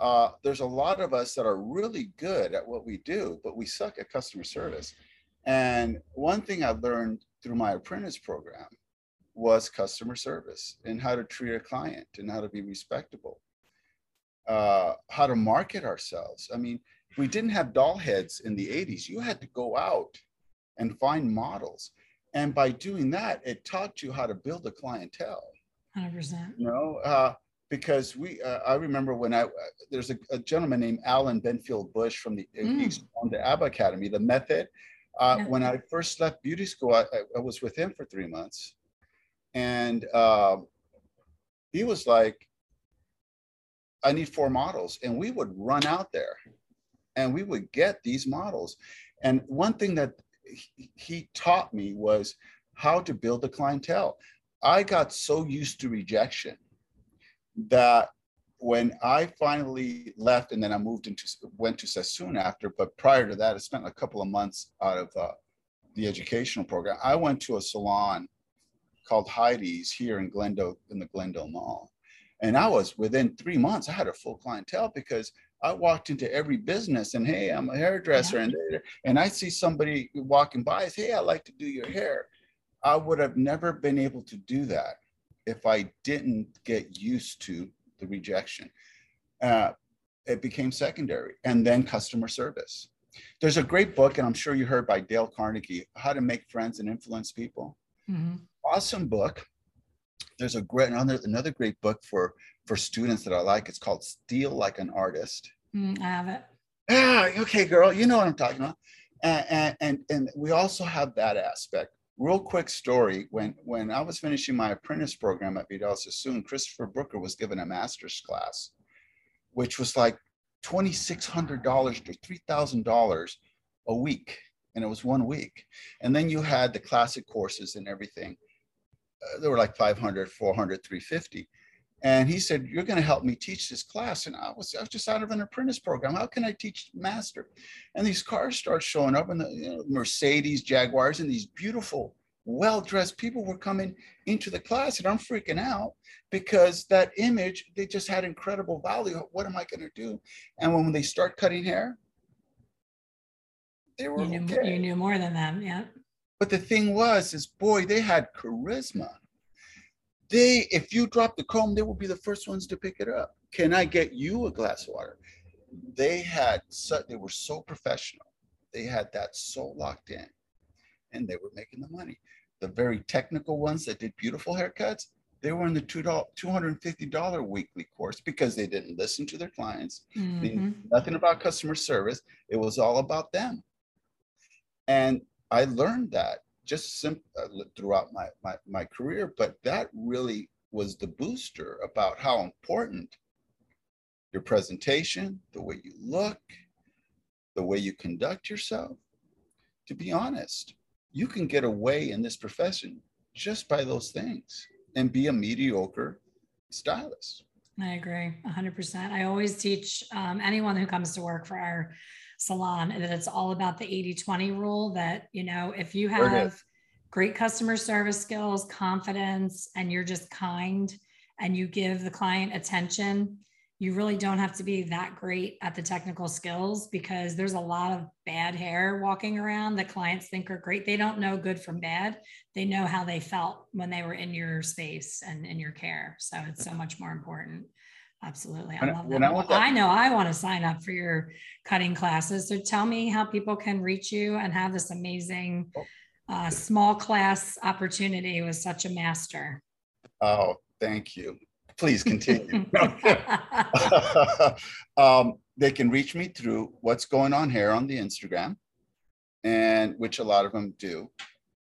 uh, 0.01 0.31
there's 0.43 0.61
a 0.61 0.67
lot 0.67 1.01
of 1.01 1.15
us 1.15 1.35
that 1.35 1.47
are 1.47 1.63
really 1.63 2.11
good 2.17 2.55
at 2.55 2.67
what 2.67 2.85
we 2.87 2.99
do 2.99 3.39
but 3.45 3.57
we 3.57 3.67
suck 3.67 3.99
at 3.99 4.11
customer 4.11 4.45
service. 4.45 4.95
And 5.47 5.99
one 6.15 6.41
thing 6.41 6.65
I 6.65 6.71
learned 6.71 7.25
through 7.43 7.57
my 7.57 7.73
apprentice 7.73 8.17
program 8.17 8.67
was 9.35 9.69
customer 9.69 10.17
service 10.17 10.77
and 10.85 11.03
how 11.03 11.15
to 11.15 11.25
treat 11.25 11.55
a 11.55 11.61
client 11.61 12.07
and 12.19 12.31
how 12.31 12.41
to 12.41 12.49
be 12.49 12.63
respectable. 12.63 13.41
Uh, 14.47 14.93
how 15.09 15.27
to 15.27 15.35
market 15.35 15.85
ourselves. 15.85 16.51
I 16.53 16.59
mean, 16.59 16.79
we 17.17 17.29
didn't 17.29 17.51
have 17.51 17.73
doll 17.73 17.97
heads 17.97 18.41
in 18.41 18.55
the 18.55 18.67
80s. 18.67 19.09
You 19.09 19.21
had 19.21 19.41
to 19.41 19.47
go 19.49 19.77
out 19.77 20.19
and 20.79 20.99
find 20.99 21.33
models. 21.33 21.93
And 22.35 22.55
by 22.55 22.71
doing 22.71 23.11
that, 23.11 23.41
it 23.45 23.65
taught 23.65 24.03
you 24.03 24.13
how 24.13 24.27
to 24.27 24.35
build 24.35 24.67
a 24.67 24.71
clientele. 24.71 25.45
100%. 25.97 26.55
You 26.57 26.67
know, 26.67 26.97
uh, 27.05 27.35
because 27.71 28.17
we, 28.17 28.43
uh, 28.43 28.59
I 28.67 28.75
remember 28.75 29.15
when 29.15 29.33
I, 29.33 29.43
uh, 29.43 29.49
there's 29.91 30.11
a, 30.11 30.19
a, 30.31 30.39
gentleman 30.39 30.81
named 30.81 30.99
Alan 31.05 31.41
Benfield 31.41 31.93
Bush 31.93 32.19
from 32.19 32.35
the, 32.35 32.49
mm. 32.59 33.05
on 33.21 33.31
the 33.31 33.45
ABBA 33.47 33.67
Academy, 33.67 34.09
the 34.09 34.19
method. 34.19 34.69
Uh. 35.19 35.39
When 35.45 35.63
I 35.63 35.79
first 35.89 36.19
left 36.21 36.43
beauty 36.43 36.67
school, 36.67 36.95
I, 36.95 37.05
I, 37.37 37.41
was 37.41 37.63
with 37.63 37.77
him 37.77 37.95
for 37.97 38.05
three 38.05 38.27
months. 38.27 38.75
And 39.55 40.05
um, 40.13 40.67
he 41.73 41.85
was 41.85 42.07
like, 42.07 42.49
I 44.03 44.13
need 44.13 44.29
four 44.29 44.51
models. 44.51 44.99
And 45.05 45.17
we 45.17 45.31
would 45.31 45.53
run 45.57 45.87
out 45.87 46.11
there 46.13 46.37
and 47.17 47.33
we 47.33 47.43
would 47.43 47.71
get 47.73 48.03
these 48.03 48.27
models. 48.27 48.77
And 49.23 49.43
one 49.47 49.75
thing 49.75 49.95
that 49.97 50.13
he 50.95 51.29
taught 51.35 51.73
me 51.73 51.95
was 51.95 52.37
how 52.75 53.01
to 53.01 53.15
build 53.15 53.45
a 53.45 53.49
clientele. 53.49 54.17
I 54.63 54.83
got 54.83 55.13
so 55.13 55.45
used 55.47 55.81
to 55.81 55.89
rejection 55.89 56.57
that 57.69 58.11
when 58.59 58.93
I 59.03 59.27
finally 59.39 60.15
left 60.17 60.53
and 60.53 60.63
then 60.63 60.73
I 60.73 60.79
moved 60.79 61.07
into 61.07 61.25
went 61.59 61.79
to 61.79 61.87
Sassoon 61.87 62.37
after, 62.37 62.71
but 62.77 62.97
prior 62.97 63.29
to 63.29 63.37
that, 63.37 63.55
I 63.55 63.59
spent 63.59 63.87
a 63.87 63.93
couple 63.93 64.23
of 64.23 64.29
months 64.29 64.73
out 64.83 64.99
of 64.99 65.11
uh, 65.17 65.33
the 65.95 66.07
educational 66.07 66.65
program. 66.65 66.97
I 67.03 67.15
went 67.15 67.41
to 67.43 67.57
a 67.57 67.61
salon 67.61 68.27
called 69.07 69.29
Heidi's 69.29 69.93
here 69.93 70.19
in 70.19 70.31
Glendale 70.31 70.79
in 70.91 70.99
the 70.99 71.07
Glendale 71.07 71.49
Mall, 71.49 71.93
And 72.41 72.57
I 72.57 72.67
was 72.69 72.97
within 72.97 73.37
three 73.37 73.59
months, 73.59 73.89
I 73.89 73.93
had 73.93 74.09
a 74.09 74.13
full 74.13 74.39
clientele 74.39 74.91
because 74.95 75.31
I 75.63 75.73
walked 75.73 76.11
into 76.11 76.33
every 76.33 76.59
business 76.59 77.15
and 77.15 77.27
hey, 77.27 77.51
I'm 77.51 77.71
a 77.71 77.77
hairdresser, 77.77 78.37
yeah. 78.37 78.45
and 78.45 78.55
and 79.05 79.19
I 79.19 79.29
see 79.29 79.51
somebody 79.51 80.11
walking 80.15 80.63
by, 80.63 80.89
say, 80.89 81.07
hey, 81.07 81.13
I 81.15 81.21
like 81.21 81.45
to 81.45 81.53
do 81.53 81.67
your 81.67 81.89
hair. 81.89 82.27
I 82.83 82.97
would 82.97 83.19
have 83.19 83.37
never 83.37 83.73
been 83.73 83.99
able 83.99 84.23
to 84.23 84.37
do 84.37 84.67
that 84.67 84.97
if 85.47 85.65
I 85.67 85.91
didn't 86.03 86.49
get 86.65 86.99
used 86.99 87.41
to 87.43 87.69
the 87.99 88.07
rejection. 88.07 88.71
Uh, 89.43 89.71
it 90.27 90.43
became 90.43 90.73
secondary, 90.73 91.35
and 91.45 91.67
then 91.67 91.83
customer 91.83 92.29
service. 92.29 92.89
There's 93.41 93.57
a 93.57 93.63
great 93.63 93.95
book, 93.95 94.19
and 94.19 94.27
I'm 94.27 94.35
sure 94.35 94.55
you 94.55 94.67
heard 94.67 94.87
by 94.87 95.01
Dale 95.01 95.27
Carnegie, 95.27 95.87
How 95.97 96.13
to 96.13 96.21
Make 96.21 96.49
Friends 96.51 96.81
and 96.81 96.89
Influence 96.89 97.33
People. 97.33 97.77
Mm-hmm. 98.11 98.37
Awesome 98.65 99.07
book. 99.07 99.47
There's 100.39 100.57
a 100.57 100.63
great 100.63 100.89
another 100.89 101.19
another 101.25 101.51
great 101.51 101.81
book 101.81 102.03
for 102.05 102.35
for 102.67 102.77
students 102.77 103.25
that 103.25 103.33
I 103.33 103.41
like. 103.41 103.69
It's 103.69 103.79
called 103.79 104.05
Steal 104.05 104.51
Like 104.51 104.79
an 104.79 104.91
Artist. 104.91 105.51
Mm, 105.75 106.01
I 106.01 106.05
have 106.05 106.29
it. 106.29 106.43
Yeah, 106.91 107.31
okay, 107.39 107.65
girl, 107.65 107.93
you 107.93 108.07
know 108.07 108.19
what 108.19 108.27
I'm 108.27 108.35
talking 108.35 108.59
about. 108.59 108.77
And, 109.23 109.47
and 109.49 109.77
and 109.81 109.99
and 110.11 110.31
we 110.37 110.51
also 110.51 110.85
have 110.85 111.15
that 111.15 111.37
aspect. 111.37 111.93
Real 112.19 112.39
quick 112.39 112.69
story: 112.69 113.27
when 113.31 113.55
when 113.65 113.91
I 113.91 114.03
was 114.03 114.19
finishing 114.19 114.55
my 114.55 114.73
apprentice 114.73 115.17
program 115.17 115.57
at 115.57 115.67
Vidal 115.71 115.97
Sassoon, 115.97 116.43
Christopher 116.43 116.87
Brooker 116.87 117.19
was 117.19 117.35
given 117.35 117.59
a 117.59 117.67
master's 117.67 118.23
class, 118.27 118.71
which 119.53 119.79
was 119.79 119.97
like 119.97 120.19
twenty 120.63 120.93
six 120.93 121.27
hundred 121.27 121.63
dollars 121.63 122.01
to 122.01 122.13
three 122.23 122.41
thousand 122.47 122.85
dollars 122.85 123.39
a 123.89 123.95
week, 123.95 124.39
and 124.75 124.85
it 124.85 124.89
was 124.89 125.05
one 125.05 125.27
week. 125.27 125.65
And 126.03 126.15
then 126.15 126.29
you 126.29 126.43
had 126.43 126.73
the 126.73 126.81
classic 126.81 127.27
courses 127.27 127.77
and 127.77 127.89
everything. 127.89 128.37
Uh, 129.23 129.41
they 129.41 129.49
were 129.49 129.57
like 129.57 129.75
500, 129.75 130.31
400, 130.31 130.85
350 130.85 131.49
and 132.05 132.29
he 132.29 132.39
said, 132.39 132.67
You're 132.67 132.85
going 132.85 132.99
to 132.99 133.03
help 133.03 133.25
me 133.25 133.35
teach 133.35 133.71
this 133.71 133.83
class. 133.83 134.27
And 134.27 134.37
I 134.37 134.53
was, 134.55 134.75
I 134.79 134.81
was 134.81 134.91
just 134.91 135.09
out 135.09 135.23
of 135.23 135.31
an 135.31 135.41
apprentice 135.41 135.79
program. 135.79 136.15
How 136.15 136.27
can 136.27 136.45
I 136.45 136.53
teach 136.53 136.91
master? 136.95 137.49
And 137.95 138.07
these 138.07 138.23
cars 138.23 138.57
start 138.57 138.83
showing 138.83 139.17
up, 139.17 139.31
and 139.31 139.41
the 139.41 139.49
you 139.51 139.71
know, 139.71 139.85
Mercedes, 139.89 140.63
Jaguars, 140.63 141.21
and 141.21 141.31
these 141.31 141.47
beautiful, 141.47 142.15
well 142.45 142.83
dressed 142.83 143.17
people 143.17 143.43
were 143.43 143.57
coming 143.57 143.97
into 144.27 144.51
the 144.51 144.61
class. 144.61 144.99
And 144.99 145.09
I'm 145.09 145.17
freaking 145.17 145.59
out 145.59 145.95
because 146.31 146.85
that 146.87 147.11
image, 147.17 147.65
they 147.75 147.87
just 147.87 148.07
had 148.07 148.23
incredible 148.23 148.83
value. 148.85 149.23
What 149.33 149.47
am 149.47 149.57
I 149.57 149.65
going 149.65 149.89
to 149.89 149.91
do? 149.95 150.21
And 150.61 150.75
when 150.75 150.93
they 150.93 151.03
start 151.03 151.39
cutting 151.39 151.65
hair, 151.65 151.97
they 153.99 154.09
were 154.09 154.25
you 154.25 154.41
knew, 154.41 154.55
okay. 154.55 154.75
you 154.75 154.79
knew 154.79 154.97
more 154.97 155.17
than 155.17 155.33
them. 155.33 155.63
Yeah. 155.63 155.85
But 156.39 156.51
the 156.51 156.59
thing 156.59 156.93
was, 156.93 157.33
is 157.33 157.47
boy, 157.47 157.87
they 157.87 158.01
had 158.03 158.27
charisma 158.37 159.09
they, 160.35 160.67
if 160.73 160.93
you 160.93 161.07
drop 161.07 161.37
the 161.37 161.45
comb, 161.45 161.77
they 161.77 161.83
will 161.83 161.95
be 161.95 162.09
the 162.09 162.17
first 162.17 162.49
ones 162.49 162.67
to 162.67 162.77
pick 162.77 162.97
it 162.99 163.09
up. 163.09 163.37
Can 163.53 163.73
I 163.73 163.85
get 163.85 164.13
you 164.13 164.47
a 164.47 164.51
glass 164.51 164.89
of 164.89 164.95
water? 164.95 165.17
They 165.97 166.23
had, 166.23 166.63
so, 166.69 167.05
they 167.09 167.15
were 167.15 167.29
so 167.29 167.61
professional. 167.61 168.27
They 168.73 168.83
had 168.83 169.13
that 169.13 169.37
so 169.37 169.67
locked 169.77 170.11
in 170.11 170.27
and 171.13 171.29
they 171.29 171.37
were 171.37 171.53
making 171.55 171.83
the 171.83 171.89
money. 171.89 172.19
The 172.59 172.67
very 172.67 172.99
technical 173.07 173.61
ones 173.61 173.85
that 173.85 174.01
did 174.01 174.13
beautiful 174.17 174.57
haircuts, 174.57 175.07
they 175.41 175.53
were 175.53 175.67
in 175.67 175.75
the 175.75 175.83
$2, 175.83 176.03
$250 176.37 177.49
weekly 177.49 177.87
course 177.97 178.21
because 178.21 178.57
they 178.57 178.67
didn't 178.67 178.99
listen 178.99 179.27
to 179.27 179.39
their 179.39 179.51
clients. 179.51 180.03
Mm-hmm. 180.17 180.71
nothing 180.91 181.15
about 181.15 181.39
customer 181.39 181.77
service. 181.77 182.23
It 182.49 182.57
was 182.57 182.81
all 182.81 182.99
about 182.99 183.31
them. 183.31 183.63
And 184.89 185.21
I 185.53 185.67
learned 185.67 186.11
that 186.11 186.39
just 186.65 187.01
sim- 187.01 187.21
uh, 187.39 187.49
throughout 187.77 188.13
my, 188.13 188.27
my, 188.43 188.55
my 188.67 188.85
career, 188.85 189.33
but 189.37 189.57
that 189.65 189.89
really 189.95 190.49
was 190.71 190.97
the 190.97 191.07
booster 191.07 191.79
about 191.85 192.19
how 192.19 192.41
important 192.41 193.17
your 194.33 194.43
presentation, 194.43 195.41
the 195.53 195.63
way 195.63 195.81
you 195.85 195.93
look, 196.01 196.41
the 197.55 197.63
way 197.63 197.79
you 197.79 197.93
conduct 197.93 198.51
yourself. 198.51 198.97
To 199.87 199.95
be 199.95 200.11
honest, 200.11 200.75
you 201.13 201.27
can 201.27 201.47
get 201.47 201.63
away 201.63 202.11
in 202.11 202.23
this 202.23 202.37
profession 202.37 203.01
just 203.35 203.69
by 203.69 203.85
those 203.85 204.11
things 204.11 204.67
and 204.97 205.13
be 205.13 205.29
a 205.29 205.33
mediocre 205.33 206.21
stylist. 206.71 207.45
I 207.81 207.95
agree 207.95 208.35
100%. 208.47 209.11
I 209.11 209.25
always 209.25 209.57
teach 209.57 210.05
um, 210.13 210.41
anyone 210.41 210.77
who 210.77 210.87
comes 210.87 211.15
to 211.15 211.23
work 211.23 211.47
for 211.47 211.59
our 211.59 211.95
salon 212.39 212.89
that 212.89 213.11
it's 213.11 213.29
all 213.29 213.53
about 213.53 213.79
the 213.79 213.85
80 213.85 214.15
20 214.15 214.51
rule 214.53 214.91
that 214.91 215.29
you 215.33 215.45
know 215.45 215.73
if 215.77 215.95
you 215.95 216.09
have 216.09 216.61
great 217.11 217.35
customer 217.35 217.77
service 217.77 218.21
skills 218.21 218.67
confidence 218.67 219.69
and 219.77 219.93
you're 219.93 220.05
just 220.05 220.31
kind 220.31 220.95
and 221.41 221.57
you 221.57 221.67
give 221.67 222.03
the 222.03 222.11
client 222.11 222.55
attention 222.55 223.39
you 223.81 223.93
really 223.93 224.17
don't 224.17 224.39
have 224.39 224.55
to 224.55 224.63
be 224.63 224.83
that 224.85 225.17
great 225.17 225.59
at 225.61 225.75
the 225.75 225.83
technical 225.83 226.29
skills 226.29 226.87
because 226.89 227.35
there's 227.35 227.55
a 227.55 227.61
lot 227.61 227.93
of 227.93 228.07
bad 228.25 228.55
hair 228.55 229.01
walking 229.03 229.39
around 229.39 229.77
that 229.77 229.89
clients 229.89 230.29
think 230.29 230.51
are 230.51 230.59
great. 230.59 230.87
They 230.87 230.97
don't 230.97 231.19
know 231.19 231.37
good 231.37 231.61
from 231.61 231.81
bad. 231.81 232.19
They 232.55 232.65
know 232.65 232.87
how 232.87 233.05
they 233.05 233.19
felt 233.19 233.67
when 233.73 233.91
they 233.91 234.03
were 234.03 234.15
in 234.15 234.33
your 234.33 234.63
space 234.63 235.23
and 235.27 235.45
in 235.45 235.59
your 235.59 235.73
care. 235.73 236.17
So 236.21 236.39
it's 236.49 236.65
so 236.65 236.71
much 236.71 237.01
more 237.01 237.11
important 237.11 237.67
Absolutely. 238.25 238.79
I 238.81 238.93
love 238.93 239.11
that. 239.11 239.23
I, 239.23 239.31
well, 239.31 239.47
I 239.51 239.71
know 239.71 239.89
I 239.89 240.11
want 240.11 240.29
to 240.29 240.35
sign 240.35 240.65
up 240.65 240.83
for 240.83 240.93
your 240.93 241.29
cutting 241.65 241.95
classes. 241.95 242.49
So 242.49 242.59
tell 242.59 242.87
me 242.87 243.09
how 243.09 243.25
people 243.25 243.55
can 243.55 243.83
reach 243.83 244.11
you 244.11 244.37
and 244.37 244.53
have 244.53 244.73
this 244.73 244.91
amazing 244.91 245.71
oh. 245.77 245.85
uh, 246.29 246.51
small 246.51 246.95
class 246.95 247.59
opportunity 247.63 248.41
with 248.43 248.57
such 248.57 248.87
a 248.87 248.91
master. 248.91 249.63
Oh, 250.21 250.57
thank 250.81 251.17
you. 251.17 251.39
Please 251.77 252.03
continue. 252.03 252.67
um, 254.97 255.35
they 255.57 255.71
can 255.71 255.91
reach 255.91 256.15
me 256.15 256.29
through 256.29 256.73
what's 256.81 257.05
going 257.05 257.33
on 257.33 257.51
here 257.51 257.71
on 257.71 257.87
the 257.87 257.99
Instagram, 257.99 258.57
and 259.43 259.95
which 259.99 260.19
a 260.19 260.25
lot 260.25 260.47
of 260.47 260.53
them 260.53 260.75
do. 260.79 261.11